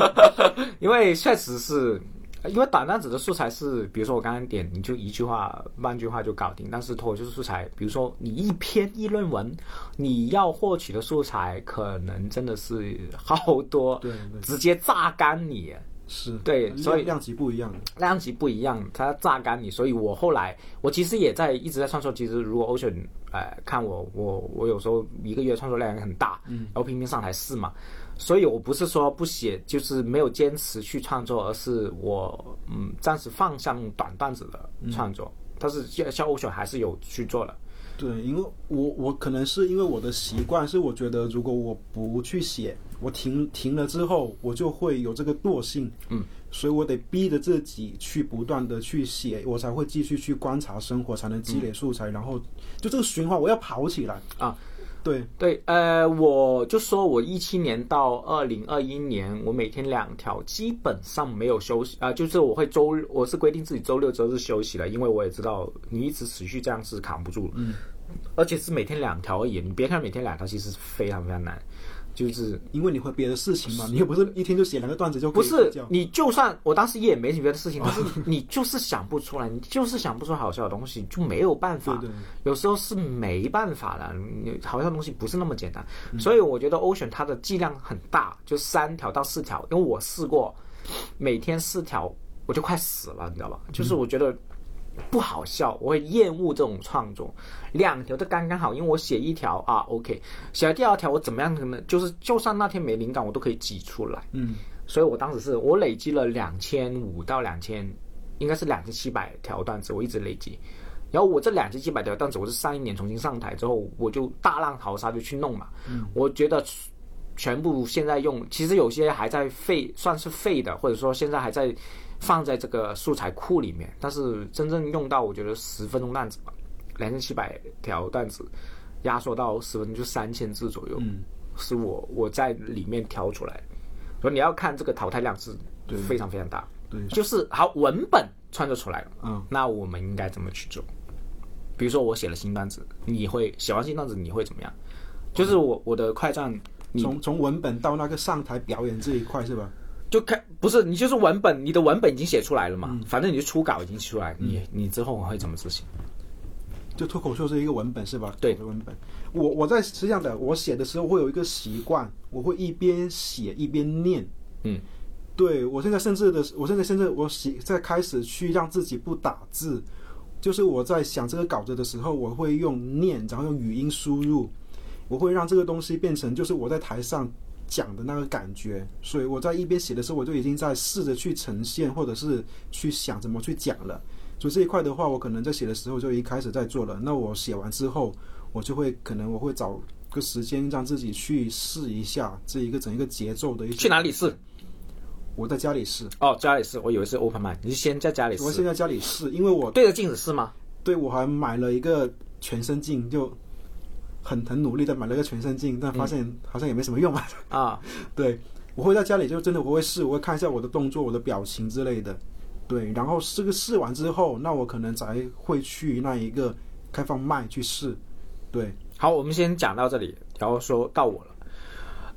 [0.80, 2.00] 因为确实是。
[2.46, 6.68] 因为短段子的素材是，比如说我刚刚点，你就一句话、半句话就搞定。
[6.70, 9.50] 但是脱口秀素材，比如说你一篇议论文，
[9.96, 15.74] 你要获取的素材可能真的是好多，对对直接榨干你。
[16.06, 16.36] 是。
[16.38, 17.74] 对所以量量级不一样。
[17.96, 22.12] 量级不一样，它榨干你，所以我后来我其实也在一直在创作。
[22.12, 27.72] 其实如果 Ocean 呃看我，我我有时候一个月创作量也很大，嗯，然后频频上台试嘛，
[28.16, 37.56] 所以我不是说不写，就是没有坚持去创作，而是我嗯暂时放下那种短段子的创作，但是像像 Ocean 还是有去做的，
[37.96, 52.38] 对，因为我我可能是因为我的习惯是，我觉得如果我不去写，我停停了之后，我就会有这个惰性，嗯，所以我得逼着自己去不断的去写，我才会继续去观察生活，才能积累素材，然后
[52.80, 54.56] 就这个循环我要跑起来啊。
[55.04, 67.74] 对，对，呃，我就说我一七年到二零二一年，我每天两条，基本上没有休息啊、就是我会周，我是规定自己周六周日休息的，因为我也知道你一直持续这样是扛不住，嗯，
[68.34, 71.62] 而且是每天两条而已，你别看每天两条，其实非常非常难，
[72.14, 81.96] 就是因为你会别的事情嘛，你又不是一天就写两个段子就可不是你就算我当时也没什么别的事情，但是你就是想不出来，你就是想不出好笑的东西，就没有办法。
[81.96, 85.84] 对对有时候是没办法的，你好笑的东西不是那么简单。
[86.12, 90.54] 嗯所以我觉得 Ocean 它的剂量很大，就三条到四条，因为我试过，
[91.18, 92.12] 每天四条
[92.46, 93.58] 我就快死了，你知道吧？
[93.72, 94.34] 就是我觉得。
[95.10, 97.34] 不好笑，我会厌恶这种创作。
[97.72, 100.20] 两条都刚刚好，因为我写一条啊，OK，
[100.52, 104.22] 写了第二条我怎么样可能就是就算那天没灵感，我都可以挤出来。
[104.32, 104.54] 嗯，
[104.86, 107.88] 所以我当时是我累积了两千五到两千，
[108.38, 110.58] 应该是两千七百条段子，我一直累积。
[111.10, 115.68] 然后我这两千七百条段子，我是上一年重新上台之后，我就大浪淘沙就去弄嘛。
[115.88, 116.64] 嗯我觉得
[117.36, 121.74] 全部现在用，其实有些还在废，算是废的，或者说现在还在
[122.24, 123.94] 放在这个素材库里面。
[124.00, 126.52] 但是真正用到，我觉得十分钟段子吧，
[126.96, 128.44] 两千七百条段子
[129.02, 131.00] 压缩到十分钟就三千字左右，
[131.56, 133.62] 是我我在里面挑出来。
[134.20, 135.54] 所以你要看这个淘汰量是
[136.08, 136.66] 非常非常大。
[136.88, 140.82] 对，就是好文本创作出来了，嗯，那我们应该怎么去做？
[141.76, 144.72] 比如说我写了新段子，你会写完新段子你会怎么样？
[145.32, 146.52] 就是我我的快战，
[146.92, 149.68] 你从从文本到那个上台表演这一块是吧？
[150.14, 155.84] 就看不是你就是文本，你的文本已经写出来了嘛，反正你的初稿已经出来，你你之后会怎么执行？
[156.96, 158.32] 就脱口秀是一个文本是吧？
[158.40, 158.94] 对的文本，
[159.32, 164.24] 我我在是这样的，我写的时候会有一个习惯，我会一边写一边念。
[164.62, 164.78] 嗯，
[165.34, 169.82] 对我现在甚至的，我现在甚至我写在开始去让自己不打字，
[170.40, 174.48] 就是我在想这个稿子的时候，我会用念，然后用语音输入，
[175.08, 177.28] 我会让这个东西变成就是我在台上
[177.74, 184.00] 讲的那个感觉，所以我在一边写的时候，我就已经在试着去呈现，或者是去想怎么去讲了。
[184.38, 187.00] 所以这一块的话，我可能在写的时候就一开始在做了。
[187.02, 188.14] 那我写完之后，
[188.52, 193.76] 我就会可能我会找个时间让自己去试一下这一个整一个节奏的一些。
[193.76, 194.32] 去哪里试？
[195.34, 200.52] 我在家里试，哦，家里试，我以为是 open mic，你是先在家里试，我先在家里试，因为我对着镜子试吗？
[200.84, 202.08] 对我还买了一个
[202.40, 203.36] 全身镜，就
[204.24, 207.28] 很很努力的买了个全身镜，但发现好像也没什么用啊。
[207.50, 207.80] 啊，
[208.16, 208.40] 对，
[208.74, 212.18] 我会在家里就真的我会试，我会看一下我的动作、我的表情之类的。
[212.66, 216.52] 对，然后这个试完之后，那我可能才会去那一个
[216.90, 217.94] 开放麦去试。
[218.50, 221.33] 对，好，我们先讲到这里，然后说到我了。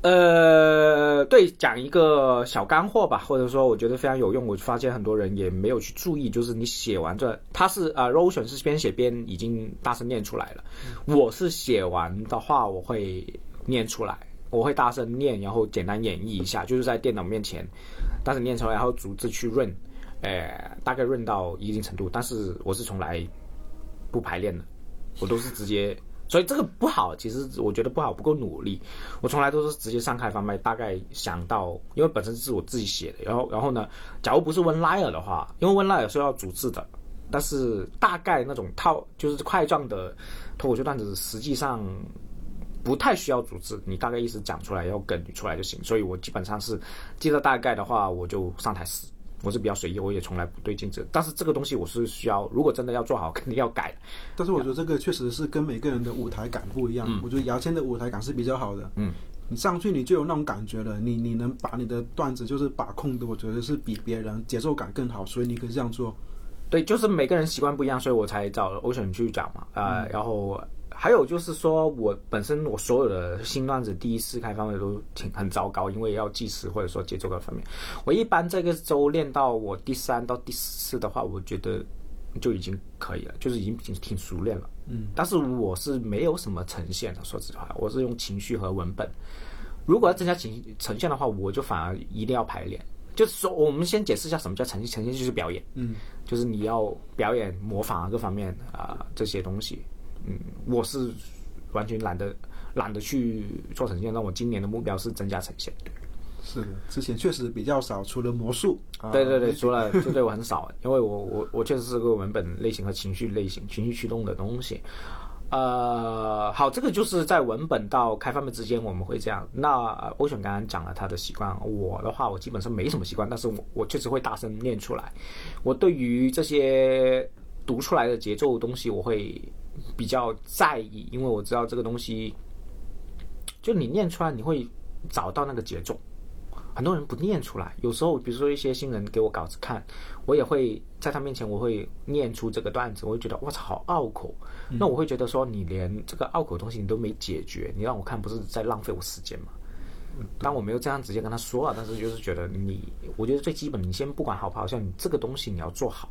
[0.01, 10.63] 呃，对，讲一个小干货吧，或者说我觉得非常有用，我发现很多人也没有去注意，就是你写完这，他是啊 r o s i o n 是边写边已经大声念出来了，
[11.05, 13.25] 我是写完的话我会
[13.65, 14.15] 念出来，
[14.51, 17.67] 我会大声念，然后简单演绎一下，就是在电脑面前，
[18.23, 19.67] 大声念出来，然后逐字去润，
[20.21, 23.27] 呃，大概润到一定程度，但是我是从来
[24.12, 24.63] 不排练的，
[25.19, 25.97] 我都是直接。
[26.29, 28.81] 所以这个不好，其实我觉得不好，不够努力。
[29.21, 33.87] 我从来都是直接上开放麦，大概想到，因为本身是我自己写的，然后然后呢，
[34.21, 36.85] 假如不是温莱尔的话，因为温莱尔是要组织的，
[37.31, 40.15] 但是大概那种套就是块状的
[40.57, 41.81] 脱口秀段子，实际上
[42.83, 45.81] 不太需要组织，你大概意思讲出来，要梗出来就行。
[45.83, 46.79] 所以我基本上是
[47.19, 49.07] 记得大概的话，我就上台试。
[49.43, 51.08] 我是比较随意，我也从来不对镜子。
[51.12, 53.95] 但是这个东西我是需要，如果真的要做好， 肯定要改。
[54.36, 57.08] 但是我觉得这个确实是跟每个人的舞台感不一样。
[57.23, 58.89] 我觉得牙签的舞台感是比较好的。
[58.95, 59.12] 嗯，
[59.47, 66.15] 你上去你就有那种感觉了，你你能把你的段子就是把控的，我觉得是比别人节奏感更好，所以你可以这样做。
[66.69, 69.67] 对，就是每个人习惯不一样，所以我才找 Ocean 去讲嘛。
[69.73, 70.60] 呃，然后。
[70.99, 77.63] 还有就是说，我本身我所有的新段子第一次开方面都挺很糟糕，因为要计时或者说节奏各方面。
[78.03, 81.86] 我一般这个周练到我第三到第四次的话，我觉得
[82.41, 84.67] 就已经可以了，就是已经挺挺熟练了。
[84.88, 89.07] 嗯，但是我是没有什么呈现的，说实话，我是用情绪和文本。
[89.86, 92.83] 如果要增加情呈现的话，我就反而一定要排练。
[93.15, 95.63] 就是说，我们先解释一下什么叫呈现，呈现就是表演。
[95.75, 95.93] 嗯，
[96.25, 99.83] 就是你要表演、模仿啊各方面啊这些东西。
[100.27, 100.37] 嗯，
[100.67, 101.09] 我是
[101.71, 102.35] 完全懒得
[102.75, 105.73] 懒得去做呈现，那我今年的目标是增加呈现。
[106.43, 108.79] 是的，之前确实比较少，除了魔术。
[109.11, 114.81] 对对对，除了就对我很少，因为我我我确实是个文本类型和情绪类型、情绪驱动的东西。
[115.49, 119.45] 呃，好，这个就是在文本到开发们之间我们会这样。
[119.51, 125.11] 那欧选刚刚讲了他的习惯，我的话我基本上没什么习惯，但是我我确实会大声念出来。
[125.63, 127.29] 我对于这些
[127.65, 129.41] 读出来的节奏东西，我会。
[129.97, 132.33] 比较在意，因为我知道这个东西，
[133.62, 134.65] 就你念出来，你会
[135.10, 135.99] 找到那个节奏。
[136.75, 139.83] 很多人不念出来，有时候比如说一些新人给我稿子看，
[140.27, 144.31] 我也会在他面前我会念出这个段子，我会觉得我操好拗口。
[144.69, 149.47] 那我会觉得说你连这个拗口东西你都没解决，你让我看不是在浪费我时间吗？
[150.38, 156.07] 但我没有这样直接跟他说啊，但是就是觉得你，我觉得最基本，你先不管好不好笑，你这个东西你要做好。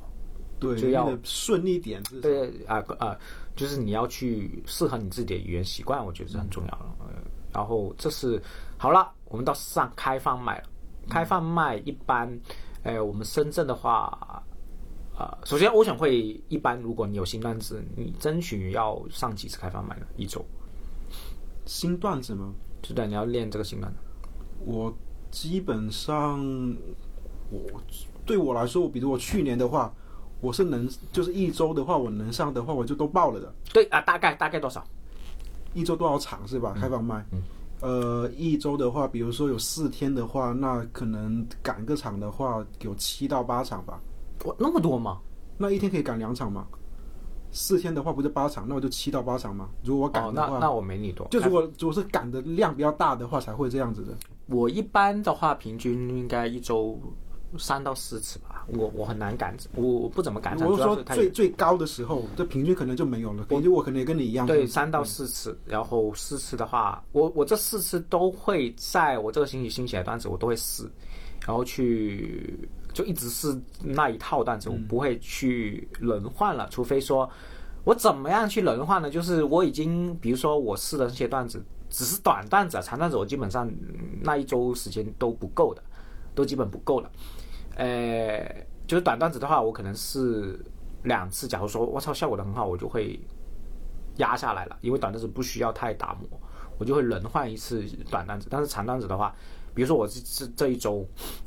[0.58, 2.02] 对，就要顺利点。
[2.22, 3.16] 对啊啊，
[3.56, 6.84] 就是你要去适合你自己的语言习惯，我觉得是很重要的。
[7.52, 8.40] 然后这是
[8.76, 10.68] 好了，我们到上开放麦了。
[11.08, 12.38] 开放麦一般，
[12.82, 14.42] 哎，我们深圳的话，
[15.16, 20.06] 啊，首先欧选会一般，如果你有新段子，你争取要上几次开放麦呢？
[20.16, 20.44] 一周。
[21.64, 22.52] 新段子吗？
[22.82, 23.98] 是的，你要练这个新段子。
[24.64, 24.92] 我
[25.30, 26.44] 基本上
[27.50, 27.80] 我
[28.26, 29.94] 对我来说，比如我去年的话，
[30.40, 33.54] 我是能就是一周的话，我能上的话，我就都报了的。
[33.72, 34.84] 对啊，大概大概多少？
[35.74, 36.74] 一周多少场是吧？
[36.78, 37.24] 开放麦。
[37.32, 37.42] 嗯
[37.82, 44.00] 呃，一周的话，比如说有四天的话，那可能赶个场的话，有七到八场吧。
[44.46, 45.18] 哇，那么多吗？
[45.58, 46.66] 那一天可以赶两场吗？
[47.52, 49.68] 四天的话不是八场，那我就七到八场嘛。
[49.84, 51.28] 如果我赶哦，的话，那那我没你多。
[51.30, 54.16] 就如果如果是赶的量比较大的话，才会这样子的。
[54.46, 56.98] 我一般的话，平均应该一周
[57.58, 58.64] 三到四次吧。
[58.68, 63.44] 我我很难赶，我我不怎么赶场，我是说最最高的时候，这平均可能就没有了。
[63.44, 64.46] 平均我可能也跟你一样。
[64.46, 70.82] 对，三到四次，然后四次的话，我我这四次都会在我这个星期新写的段子，我都会试，
[71.46, 77.30] 然后去就一直是那一套段子，我不会去轮换了，除非说
[77.84, 79.08] 我怎么样去轮换呢？
[79.08, 85.82] 就是我已经，比如说我试的那些段子，只是短段子、啊长段子，我基本上嗯那一周时间都不够的，
[86.36, 87.10] 都基本不够了。
[87.74, 90.56] 呃，就是短段子的话，我可能是
[91.02, 91.48] 两次。
[91.48, 93.18] 假如说我操效果的很好，我就会
[94.18, 96.40] 压下来了，因为短段子不需要太打磨，
[96.78, 98.46] 我就会轮换一次短段子。
[98.48, 99.34] 但是长段子的话，
[99.74, 101.04] 比如说我这这这一周，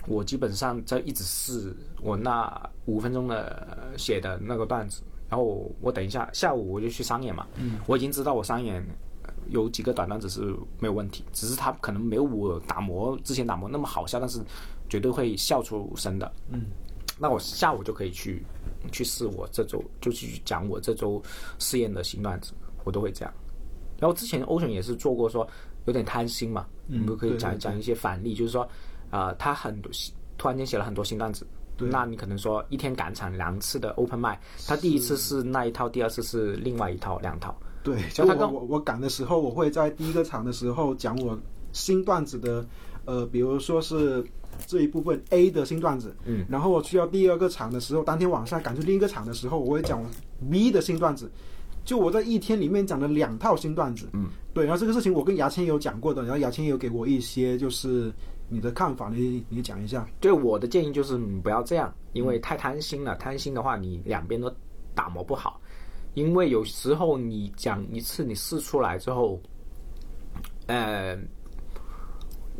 [0.07, 8.75] 我基本上在一直试我那五分钟的呃写的那个段子，然后我等一下下午我就去商演嘛，嗯，我已经知道我商演。
[9.23, 10.41] 呃有几个短段子是
[10.79, 14.39] 没有问题，只是他可能没有我打磨之前打磨那么好笑，但是
[14.89, 16.31] 绝对会笑出声的。
[16.49, 16.65] 嗯，
[17.17, 18.43] 那我下午就可以去
[18.91, 21.21] 去试我这周就去讲我这周
[21.59, 22.51] 试验的新段子，
[22.83, 23.33] 我都会这样。
[23.99, 25.47] 然后之前 Ocean 也是做过说
[25.85, 28.63] 有点贪心嘛，我们可以讲一讲一些反例，就是说
[29.09, 29.91] 啊、呃他很多
[30.37, 31.47] 突然间写了很多新段子。
[31.81, 37.57] 那你可能说一天赶场两次的 open 麦，他第一次是那一套，第二次是另外一套两套。
[37.81, 41.39] 对，我我赶的时候，我会在第一个场的时候讲我
[41.71, 42.65] 新段子的，
[43.05, 44.21] 呃，比如说是
[44.65, 50.03] 这一部分 A 的新段子，嗯，然后我去到第二个场的时候，当天晚上赶去另一个场的时候，我会讲
[50.49, 51.29] B 的新段子。
[51.85, 58.13] 就我在一天里面讲了两套新段子，嗯，对，然后这个事情我跟牙签有讲过的，然后牙签有给我一些就是
[58.47, 60.07] 你的看法，你你讲一下。
[60.19, 63.15] 对我的建议就是你不要这样，因为太贪心了。
[63.15, 64.53] 贪心的话，你两边都
[64.93, 65.59] 打磨不好。
[66.13, 69.39] 因为有时候你讲一次，你试出来之后，
[70.67, 71.17] 呃，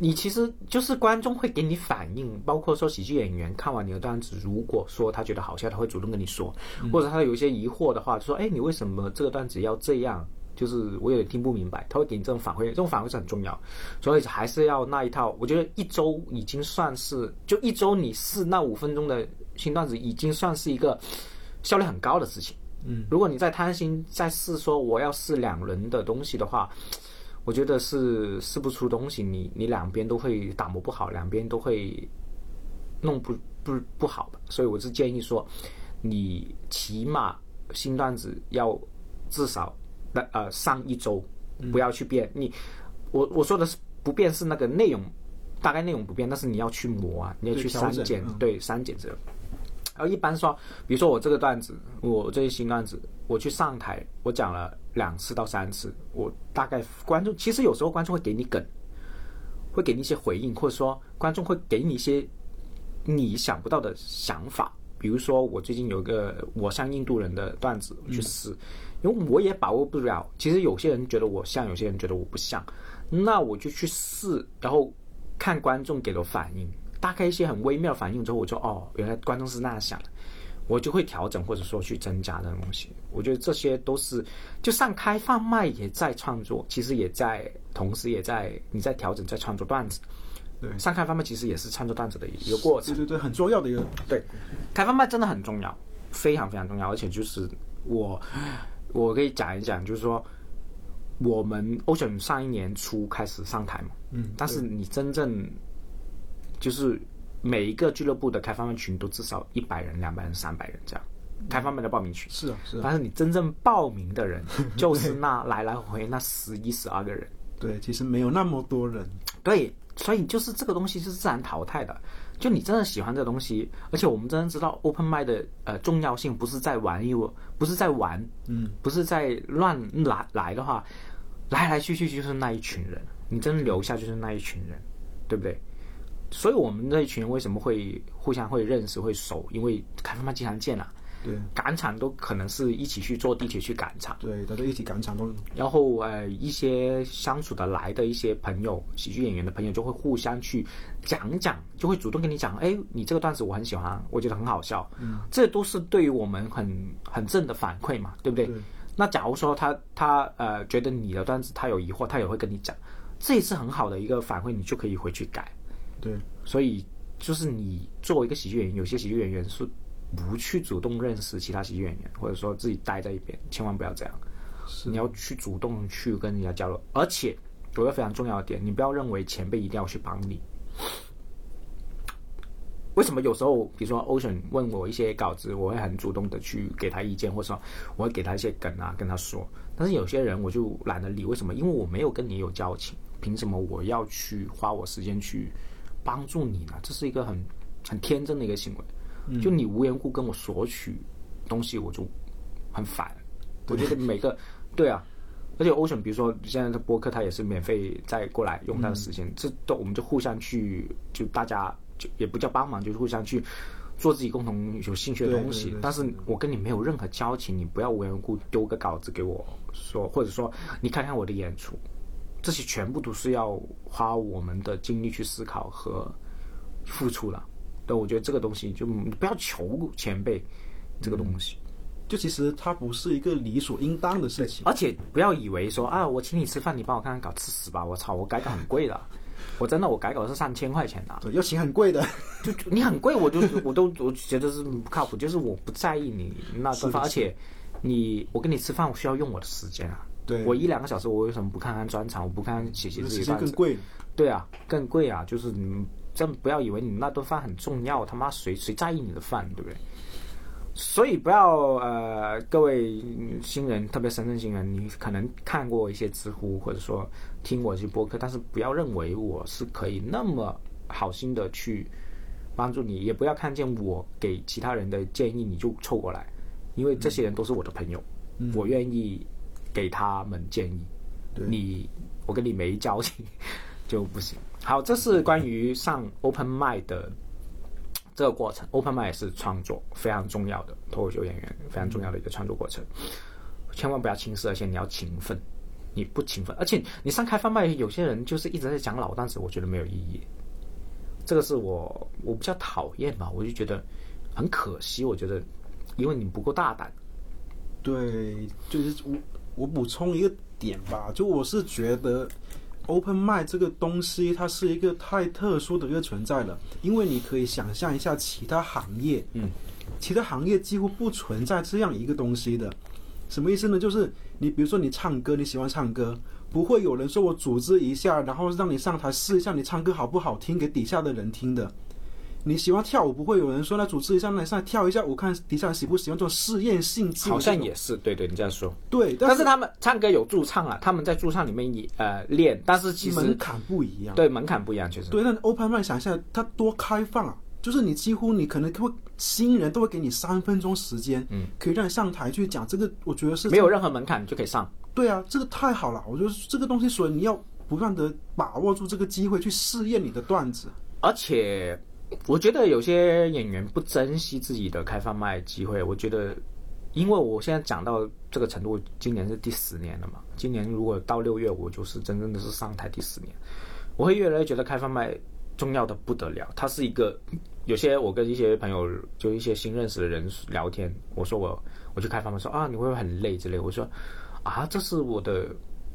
[0.00, 6.54] 你其实就是观众会给你反应，包括说喜剧演员看完你的段子，如果说他觉得好笑，他会主动跟你说，
[6.90, 13.58] 或者他有一些疑惑的话，就说：“哎，你为什么这个段子要这样？”就是我有点听不明白，他会给你这种反馈，这种反馈是很重要，
[14.02, 15.34] 所以还是要那一套。
[15.38, 20.98] 我觉得一周已经算是，就一周你试那五分钟的新段子，已经算是一个
[21.62, 22.54] 效率很高的事情。
[22.84, 26.68] 嗯，如果你再贪心，再试说我要试两轮的东西的话，
[27.44, 32.08] 我觉得是试不出东西，你你两边都会打磨不好，两边都会
[33.00, 34.38] 弄不不不好的。
[34.48, 35.46] 所以我是建议说，
[36.02, 37.36] 你起码
[37.72, 38.78] 新段子要
[39.30, 39.74] 至少
[40.12, 41.22] 那呃上一周，
[41.72, 42.30] 不要去变。
[42.34, 42.52] 你
[43.10, 45.02] 我我说的是不变是那个内容，
[45.62, 49.18] 大概内容不变，但是你要去磨啊，你要去删减，嗯对删减这个。
[50.00, 58.64] 然后一般说，比如说我这个段子，我这些新段子，我去上台，我讲了两次到三次，我大概观众其实有时候观众会给你梗，
[59.70, 62.26] 会给你一些回应，或者说观众会给你一些
[63.04, 64.72] 你想不到的想法。
[64.98, 68.56] 比如说我最近有一个我像印度人的段子我去试，
[69.02, 70.26] 因为我也把握不了。
[70.38, 72.64] 其实有些人觉得我像，有些人觉得我不像，
[73.10, 74.90] 那我就去试，然后
[75.38, 76.66] 看观众给的反应。
[77.00, 80.10] 大概一些很微妙的反应之后，我就哦，原来观众是那样想的，
[80.68, 82.90] 我就会调整或者说去增加的东西。
[83.10, 84.24] 我觉得这些都是，
[84.62, 90.00] 就上开放麦也在创作，其实也在同时也在你在调整，在创作段子。
[90.60, 93.06] 对上开放麦其实也是创作段子的一个过程对。
[93.06, 94.22] 对对，很重要的一个对，
[94.74, 95.74] 开放麦真的很重要，
[96.10, 97.48] 非常非常重要，而且就是
[97.84, 98.20] 我
[98.92, 100.22] 我可以讲一讲，就是说
[101.16, 105.50] 我们 Ocean 上一年初开始上台嘛，嗯但是你真正
[106.60, 107.00] 就是
[107.42, 111.04] 每一个俱乐部的开放麦群都至少一百人、两百人、三百人这样，
[111.48, 112.30] 开放麦的报名群。
[112.30, 114.44] 是啊是啊，但是你真正报名的人，
[114.76, 117.26] 就是那来来回回那十一、十二个人。
[117.58, 119.04] 对，其实没有那么多人。
[119.42, 122.00] 对，所以就是这个东西是自然淘汰的。
[122.38, 130.82] 就你真的喜欢这个东西，而且我们真的知道 open i 的呃重要性，不是在玩一我，不是在玩，嗯，不是在乱来来的话，
[131.50, 132.98] 来来去去就是那一群人，
[133.28, 134.80] 你真的留下就是那一群人，
[135.28, 135.60] 对不对？
[136.30, 139.46] 所以我们这一群人为什么会互相会认识会熟？
[139.50, 140.92] 因为开放麦经常见啊，
[141.24, 144.16] 对赶场都可能是一起去坐地铁去赶场。
[144.20, 150.64] 对，大家一起赶场都然后呃，一些相处的来的一些朋友，喜剧演员的朋友就会互相去
[151.02, 156.66] 讲讲，就会主动跟你讲，哎，你这个段子我很喜欢，我觉得很好笑，嗯，这都是对于我们很
[157.04, 158.46] 很正的反馈嘛，对不对？
[158.46, 158.56] 对
[158.96, 162.76] 那假如说他他呃觉得你的段子他有疑惑，他也会跟你讲，
[163.18, 165.50] 这也是很好的一个反馈，你就可以回去改。
[166.00, 166.84] 对所以
[167.18, 169.68] 就是你作为一个喜剧演员，有些喜剧演员是
[170.16, 174.20] 不去主动认识其他喜剧演员，或者说自己待在一边，千万不要这样。
[174.86, 177.36] 你要去主动去跟人家交流，而且
[177.76, 180.40] 有个非常重要的点，你不要认为前辈一定要去帮你。
[182.94, 187.60] 为什么有时候，比如说 Ocean 问我一些稿子，我会很主动的去给他意见，或者说
[187.96, 189.46] 我会给他一些梗啊，跟他说。
[189.76, 191.54] 但是有些人我就懒得理，为什么？
[191.54, 195.52] 因为我没有跟你有交情，凭什么我要去花我时间去
[196.02, 196.74] 帮助你呢？
[196.82, 197.38] 这是一个很
[197.88, 199.38] 很天真的一个行为。
[199.40, 201.00] 就你无缘故跟我索取
[201.48, 202.04] 东西，我就
[202.72, 203.14] 很烦。
[203.68, 204.36] 我觉得每个
[204.74, 205.04] 对啊，
[205.58, 213.40] 而且 Ocean，比如说现在的播客，他也是免费再过来用他的时间，这都我们就互相去，就大家就也不叫帮忙，就是互相去
[213.96, 215.76] 做自己共同有兴趣的东西对对。
[215.76, 221.78] 对但是我跟你没有任何交情，你不要无缘无故丢个稿子给我说，或者说你看看我的演出，
[222.42, 226.10] 这些全部都是要花我们的精力去思考和
[226.84, 227.44] 付出了。
[227.86, 230.42] 对，我觉得这个东西就不要求前辈
[231.00, 231.56] 这个东西。
[232.08, 234.64] 就其实它不是一个理所应当的事情。
[234.66, 237.84] 而且不要以为说啊，我请你吃饭，你帮我看看稿，吃屎吧！
[237.84, 239.00] 我操，我改稿很贵的，
[239.60, 242.04] 我真的我改稿是上千块钱的，对，要请很贵的，
[242.42, 247.32] 就就你很贵， 我就我都我觉得是不靠谱，就是我不在意你那顿饭，而且
[247.80, 250.04] 你我跟你吃饭，我需要用我的时间啊。
[250.30, 252.22] 对我一两个小时，我为什么不看看专场？
[252.24, 253.44] 我不看看写写自己时的段子？
[253.46, 253.76] 更贵。
[254.16, 255.24] 对啊，更贵啊！
[255.24, 259.76] 就是你真不要以为你那顿饭很重要，他妈谁谁在意你的饭，对不对？
[260.74, 263.02] 所以不要呃，各位
[263.40, 267.08] 新人，特别深圳新人，你可能看过一些知乎，或者说
[267.42, 270.54] 听我一些播客，但是不要认为我是可以那么
[270.86, 271.86] 好心的去
[272.54, 276.26] 帮助你，也不要看见我给其他人的建议你就凑过来，
[276.74, 278.02] 因为这些人都是我的朋友，
[278.54, 279.26] 我愿意
[279.72, 280.84] 给他们建议。
[281.34, 281.88] 你
[282.26, 283.24] 我跟你没交情
[283.88, 284.38] 就不行。
[284.62, 287.10] 好，这是关于上 open mic 的
[288.14, 288.68] 这个过程。
[288.72, 292.84] open mic 也是创作非常重要的脱口秀演员非常重要的一个创作过程，
[293.72, 295.40] 千万不要轻视，而且你要勤奋。
[295.92, 300.20] 你不勤奋，而且你上开放麦，有些人就是一直在讲老段子，我觉得没有意义。
[301.24, 303.82] 这个是我我比较讨厌吧，我就觉得
[304.32, 305.04] 很可惜。
[305.04, 305.42] 我觉得
[305.96, 306.92] 因为你不够大胆，
[307.82, 309.16] 对，就是我
[309.60, 312.26] 我补充一个点吧，就我是觉得
[312.86, 319.50] open m i d 这个东西，它是一个太特殊的一个存在了，因为你可以想象一下其他行业，嗯，
[319.98, 322.72] 其他行业几乎不存在这样一个东西的。
[323.28, 323.78] 什么意思呢？
[323.78, 326.18] 就是你比如说你唱歌，你喜欢唱歌，
[326.50, 331.70] 不会有人说我组织一下，然后让你上台试一下你唱歌好不好听给底下的人听的。
[332.44, 337.28] 你喜欢跳舞，不会有人说来组织一下，那你上来跳一下，舞看底下人喜不喜欢这种试验性质。
[337.28, 338.72] 好像也是对对，你这样说。
[338.88, 344.14] 对，但是他们唱歌有驻唱啊，他们在驻唱里面也呃练，但是其实门槛不一样。
[344.14, 345.10] 对门槛不一样，确实。
[345.10, 347.36] 对，那 open mic 想一下，它多开放啊！
[347.62, 354.66] 就是你几乎你可能会新人都会给你三分钟时间，嗯，可以让你上台去讲这个，我觉得是没有任何门槛就可以上。
[354.94, 356.02] 对啊，这个太好了！
[356.08, 357.38] 我觉得这个东西，所以你要
[357.68, 360.68] 不断的把握住这个机会去试验你的段子。
[361.02, 361.78] 而且
[362.26, 366.36] 我觉得有些演员不珍惜自己的开放麦机会，我觉得，
[366.92, 370.20] 因为我现在讲到这个程度，今年是第十年了嘛。
[370.36, 373.32] 今年如果到六月，我就是真正的是上台第十年，
[373.96, 375.16] 我会越来越觉得开放麦
[375.56, 376.50] 重要的不得了。
[376.56, 377.18] 它是一个，
[377.64, 381.62] 有些我跟一些朋友，就一些新认识的人聊天，我说我
[381.94, 383.88] 我去开放麦，说啊你会不会很累之类，我说
[384.42, 385.48] 啊这是我的。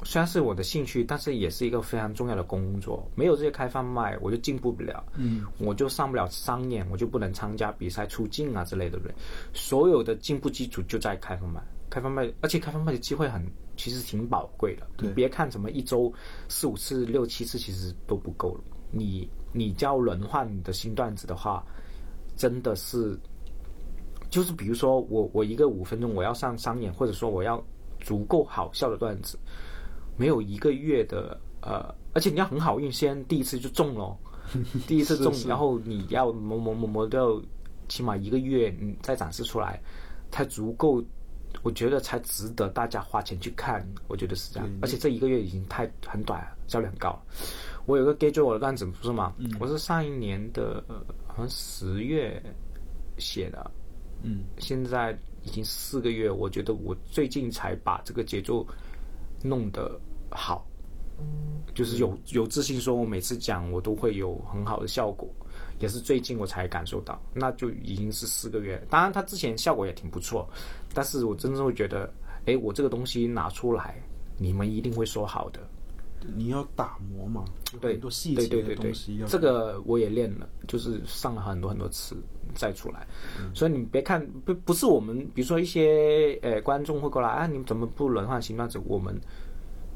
[0.06, 3.04] 虽然是我的兴趣，但是也是一个非常重要的工作。
[3.16, 9.16] 没有这些开放麦，我就进步不了，嗯，我就上不了商演，我就不能参加比赛出镜啊之类的，对不对？
[9.52, 13.44] 所有的进步基础就在开放麦，开放麦，而且开放麦的机会很，
[13.76, 14.86] 其实挺宝贵的。
[14.96, 16.14] 对你别看什么一周
[16.48, 18.64] 四五次、六七次，其实都不够了。
[18.92, 21.66] 你你叫轮换你的新段子的话，
[22.38, 23.18] 真的是，
[24.30, 27.60] 就是比如说我我一个五分钟我要上商演，或者说我要
[28.00, 29.36] 足够好笑的段子。
[30.18, 34.18] 没有一个月的呃，而且你要很好运，先第一次就中了，
[34.88, 37.42] 第一次中，是是然后你要磨磨磨磨到
[37.88, 39.82] 起码一个月，你再展示出来，
[40.32, 41.04] 才足够，
[41.64, 44.70] 我觉得才值得大家花钱去看，我觉得是这样。
[44.82, 47.20] 而且这一个月已经太很短了，销量很高。
[47.86, 49.34] 我有个 gay 追我的段子不是吗？
[49.60, 50.96] 我是上一年的、呃
[51.28, 52.42] 好像十月
[53.18, 53.70] 写的，
[54.24, 55.12] 嗯，现在
[55.44, 58.66] 已经四个月，我觉得我最近才把这个节奏
[59.46, 60.00] 弄得
[60.32, 60.66] 好，
[61.74, 65.30] 就是有有自信，说我每次讲我都会有很好的效果，
[65.80, 68.82] 也是最近我才感受到，那就已经是四个月。
[68.90, 70.50] 当然，他之前效果也挺不错，
[70.94, 72.12] 但是我真正会觉得，
[72.46, 73.96] 哎，我这个东西拿出来，
[74.38, 75.60] 你们一定会说好的。
[76.36, 77.46] 你要打磨嘛，
[77.80, 82.16] 对很多细节的对对对对东西要，这个我也练了，就是上了很多很多次
[82.54, 83.06] 再出来。
[83.40, 88.80] 嗯所以你别看不不是我们，比如说一些呃观众会过来啊，你们怎么不轮换新段子？
[88.86, 89.20] 我们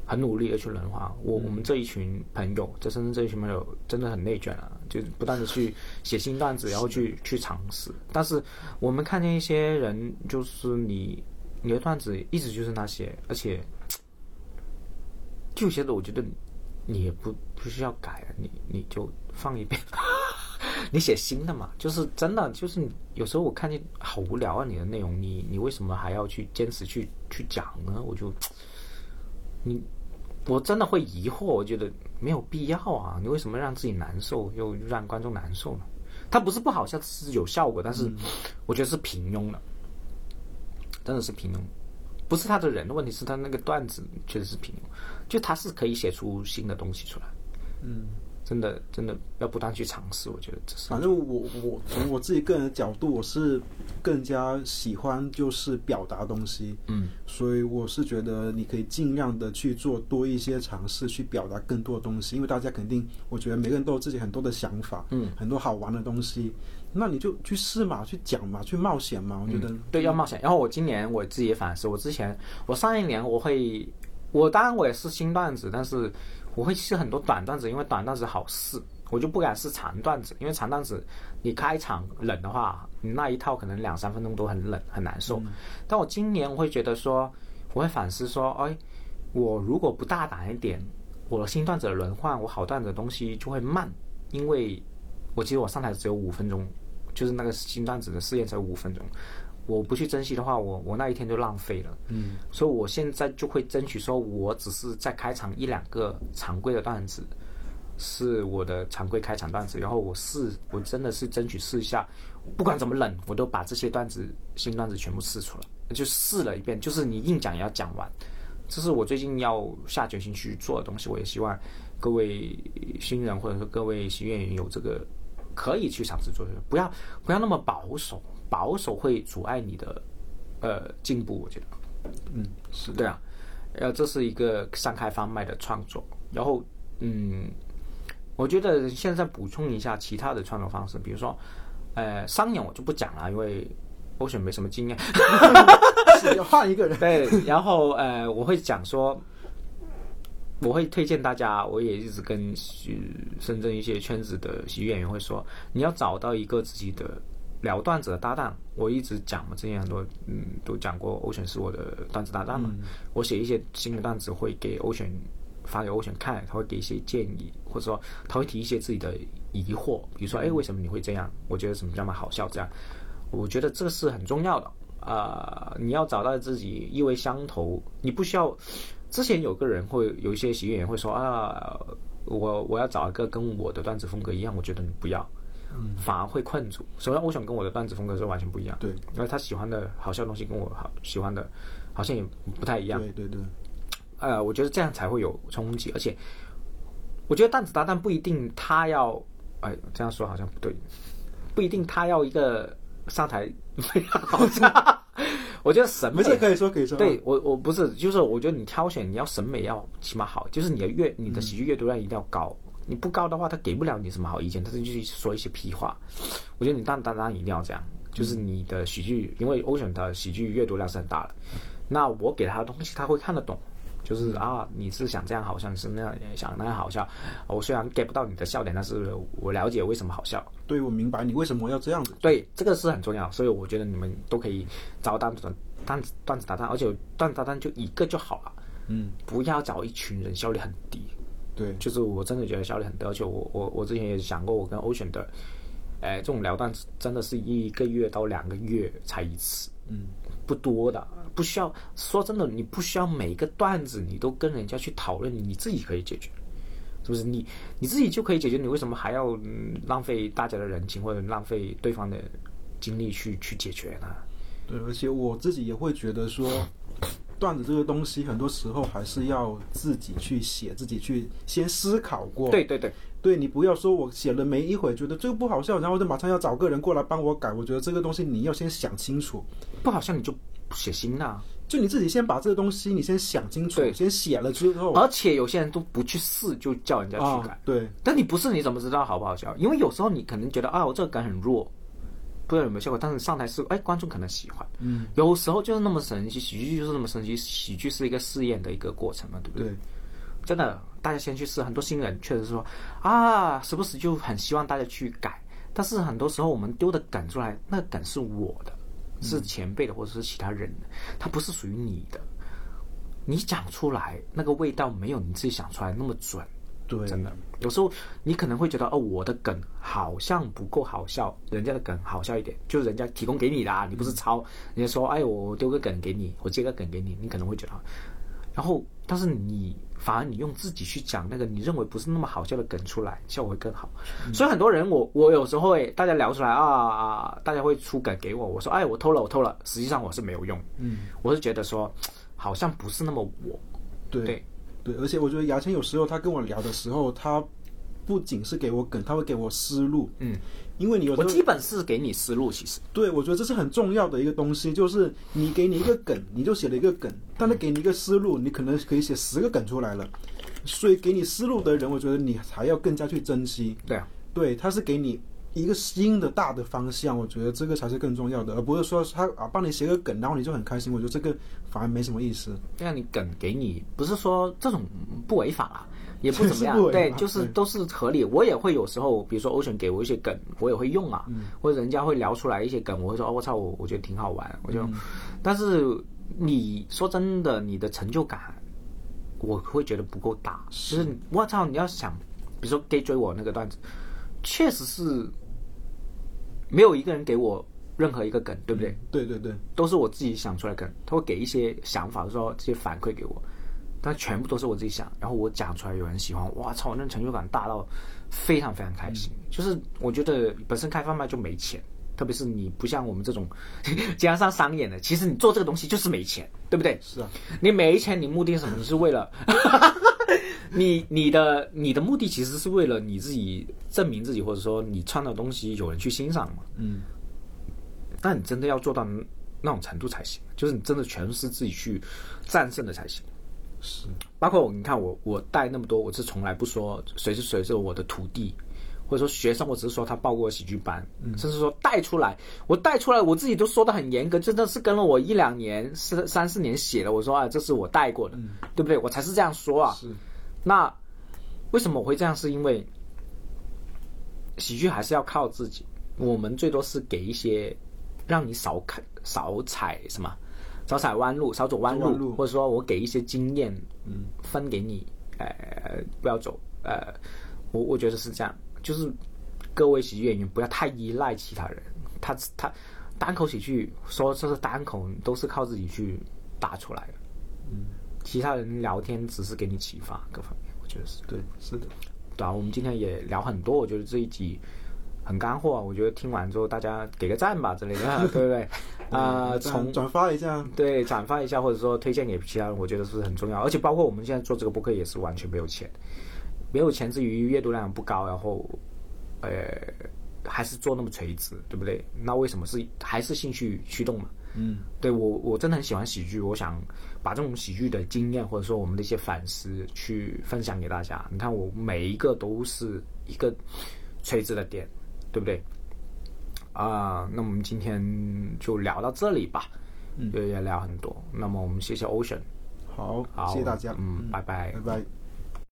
[0.06, 1.02] 很努力的去轮换。
[1.22, 7.90] 我我们这一群朋友，在深圳这一群朋友真的很内卷啊，就不断的去写新段子，然后去去尝试。
[8.12, 8.42] 但是
[8.80, 11.22] 我们看见一些人，就是你
[11.62, 13.60] 你的段子一直就是那些，而且
[15.60, 16.24] 就有些的我觉得
[16.86, 19.78] 你也不不需要改啊，你你就放一遍，
[20.90, 28.02] 你写新的嘛，就是真的就是有时候我看见好无聊啊，你的内容，你你为什么还要去坚持去去讲呢？
[28.02, 28.32] 我就
[29.62, 29.82] 你
[30.46, 35.84] 我真的会疑惑，我觉得没有必要啊，你为什么让自己难受，又让观众难受呢？
[36.30, 38.10] 它不是不好笑，是有效果，但是
[38.64, 39.60] 我觉得是平庸的，
[41.04, 41.58] 真的是平庸。
[42.28, 44.78] 不是他的人的问题，是他那个段子确实是平庸，
[45.30, 47.26] 就他是可以写出新的东西出来。
[47.82, 48.08] 嗯，
[48.44, 50.90] 真的真的要不断去尝试，我觉得这是。
[50.90, 53.58] 反正我我从我自己个人的角度，我是
[54.02, 66.52] 更加喜欢就是表达东西，嗯，所以我是觉得你可以尽量的去做多一些尝试，去表达更多的东西，因为大家肯定，我觉得每个人都有自己很多的想法，嗯，很多好玩的东西，
[66.92, 70.38] 那你就去试嘛，去讲嘛，去冒险嘛，我觉得，对，要冒险。
[70.42, 73.88] 然后我今年我自己也反思，我之前我上一年我会，
[74.32, 76.10] 我当然我也是新段子，但是
[76.54, 81.04] 我会试很多短段子，因为短段子好试，我就不敢试长段子，因为长段子
[81.42, 85.42] 你开场冷的话，你那一套可能两三分钟都很冷很难受。
[85.86, 87.30] 但我今年我会觉得说，
[87.72, 88.76] 我会反思说，哎，
[89.32, 90.80] 我如果不大胆一点，
[91.28, 93.90] 我的新段子的轮换，我好段子的东西就会慢，
[94.30, 94.82] 因为
[95.34, 96.66] 我记得我上台只有五分钟，
[97.14, 99.04] 就是那个新段子的试验才五分钟，
[99.70, 101.96] 我不去珍惜的话，我我那一天就浪费了。
[102.08, 107.22] 嗯，所以我现在就会争取说，我只是在开场一两个常规的段子，
[107.96, 112.08] 是我的常规开场段子，然后我试，我真的是争取试一下，
[112.56, 118.10] 不管怎么冷，我都把这些段子新段子全部试出来，就试了一遍，就是你硬讲也要讲完，
[118.68, 121.08] 这是我最近要下决心去做的东西。
[121.08, 121.58] 我也希望
[121.98, 122.58] 各位
[123.00, 125.04] 新人或者说各位新演员有这个
[125.54, 126.90] 可以去尝试做这个，不要
[127.24, 130.02] 不要那么保守，保守会阻碍你的
[130.60, 131.66] 呃进步，我觉得。
[132.34, 133.20] 嗯，是的，对啊，
[133.74, 136.04] 呃，这是一个上开方麦的创作。
[136.32, 136.62] 然后，
[136.98, 137.50] 嗯，
[138.36, 141.38] 我觉得现在补充一下其他的创作方式，比如说，
[141.94, 143.66] 呃，商演我就不讲了，因为
[144.18, 144.98] 欧选没什么经验。
[146.44, 149.20] 换一个人， 对，然后呃，我会讲说，
[150.60, 153.00] 我会推荐大家，我也一直跟喜
[153.38, 157.20] 深圳一些圈子的喜剧演员会说，你要找到一个自己的
[157.60, 158.56] 聊段子的搭档。
[158.74, 162.70] 我一直讲嘛，之前很多嗯都讲过，欧选是我的段子搭档嘛。
[163.12, 165.10] 我写一些新的段子会给欧选
[165.64, 169.14] 发给欧选看，他会给一些建议，或者说他会提一些自己的
[169.52, 171.30] 疑惑，比如说，哎，为什么你会这样？
[171.48, 172.48] 我觉得什么样的好笑？
[172.48, 172.68] 这样，
[173.30, 174.70] 我觉得这个是很重要的。
[175.00, 178.54] 啊、你要找到自己意味相投，你不需要。
[179.08, 181.80] 之前有个人会有一些喜剧演员会说啊，
[182.26, 185.26] 我我要找一个跟我的段子风格一样，我觉得你不要，
[185.96, 186.84] 反而会困住。
[186.98, 191.48] 首先，我想跟我的段子风格是完全不一样，对，因为他喜欢的好笑的东西跟我好喜欢的，
[191.92, 192.24] 好像也
[192.58, 193.00] 不太一样。
[193.00, 193.40] 对对对，
[194.18, 196.16] 呃，我觉得这样才会有冲击，而且
[197.28, 199.22] 我觉得段子搭档不一定他要，
[199.60, 200.74] 哎，这样说好像不对，
[201.54, 202.76] 不一定他要一个
[203.08, 204.68] 上台非常好笑。
[205.62, 212.56] 我觉得审美没事可以说可以说，对我我不是，就是我觉得你挑选你要审美要起码好，就是你的阅你的喜剧阅读量一定要高。
[212.86, 215.96] 你不高的话，他给不了你什么好意见，他就去说一些屁话。
[216.58, 221.34] 我觉得你当当当一定要这样，就是你的喜剧，因为 Ocean 的喜剧阅读量是很大的，
[221.88, 223.58] 那我给他的东西他会看得懂。
[224.02, 227.06] 就是啊，你是想这样好笑，你是那样想那样好笑。
[227.46, 230.44] 我虽然 get 不到你的笑点，但是我了解为什么好笑。
[230.66, 234.66] 对我明白你为什么要这样子，对，这个是很重要，所以我觉得你们都可以
[235.02, 235.54] 找段子
[235.84, 238.52] 段子段子搭档，而且段子搭档就一个就好了，
[238.88, 241.06] 嗯，不要找一群人，效率很低。
[241.60, 245.28] 对，就是我真的觉得效率很低，而且我我我之前也想过，我跟 Ocean 的，
[246.00, 250.06] 哎、这种聊段子真的是一个月到两个月才一次，嗯，
[250.46, 251.70] 不多的，不需要。
[251.94, 256.30] 说真的，你不需要每个段子你都跟人家去讨论，你自己可以解决，
[257.02, 257.22] 是不是？
[257.22, 257.44] 你
[257.78, 262.16] 你自己就可以解决，你为什么还要、嗯、浪费大家的人情或者浪费对方的
[262.80, 264.06] 精力去去解决呢？
[264.66, 266.48] 对，而且我自己也会觉得说，
[267.40, 272.50] 段子这个东西，很多时候还是要自己去写，自己去先思考过。
[272.50, 277.50] 对对对，对你不要说我写了没一会儿觉得这个不好笑，然后就马上要找个人过来帮我改。
[277.50, 279.42] 我觉得这个东西你要先想清楚，
[279.82, 280.30] 不好笑你就
[280.68, 281.40] 不写新的。
[281.66, 287.54] 就你自己先把这个东西你先想清楚，对先写了之后，而且有些人都不去试，就叫人家去改。
[287.54, 289.54] 啊，对，但你不试，你怎么知道好不好笑？
[289.56, 291.70] 因为有时候你可能觉得啊，我这个梗很弱，
[292.50, 292.98] 不知道有没有效果。
[292.98, 294.66] 但是上台是，哎，观众可能喜欢。
[294.80, 297.36] 嗯，有时候就是那么神奇，喜剧就是那么神奇。
[297.36, 299.68] 喜剧是一个试验的一个过程嘛，对不对？
[299.68, 299.76] 对，
[300.44, 301.62] 真的，大家先去试。
[301.62, 302.66] 很多新人确实是说
[303.02, 305.40] 啊，时不时就很希望大家去改。
[305.72, 308.72] 但是很多时候我们丢的梗出来，那个梗是我的，
[309.20, 310.88] 是前辈的或者是其他人的，
[311.18, 312.20] 它不是属于你的。
[313.24, 316.44] 你讲出来那个味道没有你自己想出来那么准。
[316.90, 317.90] 对，真的，有时候
[318.24, 324.44] 你可能会觉得哦，我的梗好像不够好笑，人家的梗好笑一点，就是人家提供给你的，啊，你不是抄。
[324.74, 327.72] 人家说，哎，我丢个梗给你，我接个梗给你，你可能会觉得，
[328.52, 333.88] 然后，但是你反而你用自己去讲那个你认为不是那么好笑的梗出来，效果会更好。
[334.34, 341.88] 所以很多人，我我有时候会大家聊出来啊，大家会出梗给我，我说，哎，我偷了，我偷了，实际上我是没有用，嗯，我是觉得说，
[342.34, 343.56] 好像不是那么我，
[344.10, 344.24] 对。
[344.24, 344.44] 对
[344.82, 347.42] 对，而且我觉得牙签有时候他跟我聊的时候，他
[348.06, 350.36] 不仅是给我梗，他会给我思路，嗯，
[350.78, 352.80] 因为你有我基本是给你思路，其实。
[352.92, 360.08] 对，我觉得这是很重要的一个东西，就是你给你一个梗，你就写了一个梗，但他给你一个思路，你可能可以写十个梗出来了。
[360.64, 363.76] 所以给你思路的人，我觉得你还要更加去珍惜。
[363.86, 365.20] 对啊，对，他是给你
[365.52, 370.92] 一个新的大的方向，我觉得这个才是更重要的，而不是说他啊帮你写个梗，然后你就很开心。
[370.92, 371.36] 我觉得这个
[371.68, 372.54] 反而没什么意思。
[372.78, 374.82] 让你梗给你，不是说这种
[375.26, 375.86] 不违法啊，
[376.22, 378.22] 也不怎么样对，就是都是合理。
[378.24, 381.26] 我也会有时候，比如说 Ocean 给我一些梗，我也会用啊，
[381.60, 384.86] 或者人家会聊出来一些梗，我会说哦，我操，我我觉得挺好玩，我就。
[385.42, 385.84] 但是
[386.38, 388.38] 你说真的，你的成就感，
[389.40, 390.64] 我会觉得不够大。
[390.70, 392.12] 就是我操，你要想，
[392.60, 393.76] 比如说 gay 追我那个段子，
[394.42, 395.28] 确实是
[396.70, 397.64] 没有一个人给我
[397.96, 398.96] 任何一个梗，对不对？
[399.10, 403.42] 对对对，都是我自己想出来梗，他会给一些想法，说这些反馈给我，
[404.00, 407.86] 但全部都是我自己想，然后我讲出来有人喜欢，哇操，那成就感大到
[408.30, 409.30] 非常非常开心。
[409.50, 411.82] 就是我觉得本身开贩卖就没钱，
[412.16, 413.46] 特别是你不像我们这种
[413.84, 416.98] 经常上商演的，其实你做这个东西就是没钱，对不对？
[417.02, 417.28] 是啊，
[417.60, 418.76] 你没钱，你目的是什么？
[418.78, 419.30] 你是为了
[420.72, 426.62] 你你的你的目的其实是为了你自己证明自己，或者说你创造的东西有人去欣赏嘛。
[426.76, 427.00] 嗯，
[428.20, 429.06] 但你真的要做到
[429.62, 432.00] 那种程度才行，就是你真的全是自己去
[432.46, 433.22] 战胜的才行。
[433.80, 434.06] 是，
[434.38, 438.54] 包括你看我我带那么多，我是从来不说谁是谁是我的徒弟，
[439.10, 441.04] 或者说学生，我只是说他报过喜剧班，
[441.36, 442.36] 甚至说带出来，
[442.68, 448.38] 我带出来我自己都说的很严格，真的是跟了我一两年、三三四年写的，我说啊，这是我带过的，
[448.76, 448.96] 对不对？
[448.96, 449.92] 我才是这样说啊。
[449.94, 450.06] 是，
[450.62, 450.94] 那
[451.72, 452.36] 为什么我会这样？
[452.36, 452.86] 是因为
[454.58, 455.84] 喜剧还是要靠自己，
[456.16, 457.76] 我们最多是给一些
[458.28, 460.32] 让你少看、少踩什么，
[460.86, 465.04] 少踩弯路、少走弯路，弯路或者说我给一些经验，嗯，分给你，
[465.38, 467.12] 呃，不要走，呃，
[467.72, 469.12] 我我觉得是这样，就是
[469.74, 471.82] 各位喜剧演员不要太依赖其他人，
[472.20, 472.72] 他他
[473.18, 476.18] 单口喜剧说这是单口都是靠自己去
[476.58, 477.14] 打出来的，
[477.70, 477.86] 嗯，
[478.24, 481.22] 其他人聊天只是给你启发各方面，我觉得是。
[481.26, 481.86] 对，是的，
[482.36, 484.58] 对啊，我们今天也聊很多，我觉得这一集
[485.24, 485.80] 很干货啊。
[485.80, 488.68] 我觉得听完之后，大家给个赞吧之类的， 对不对？
[489.10, 493.60] 啊、从转发一下，对转发一下，或者说推荐给其他人，我觉得是很重要。
[493.60, 495.90] 而且包括我们现在做这个播客也是完全没有钱，
[496.72, 498.68] 没有钱之余阅读量不高，然后
[499.42, 499.50] 呃
[500.44, 502.04] 还是做那么垂直，对不对？
[502.14, 504.28] 那为什么是还是兴趣驱动嘛？
[504.54, 506.82] 嗯，对我我真的很喜欢喜剧，我想
[507.22, 511.24] 把这种喜剧的经验或者说我们的一些反思去分享给大家。
[511.30, 513.54] 你看我每一个都是一个
[514.22, 514.88] 垂直的点，
[515.30, 515.62] 对不对？
[516.72, 518.02] 啊、那我们今天
[518.58, 519.68] 就聊到这里吧，
[520.16, 521.14] 嗯，也聊很多。
[521.32, 522.40] 那么我们谢谢 Ocean，
[522.88, 525.19] 好，好，谢谢大家，嗯，拜拜拜拜。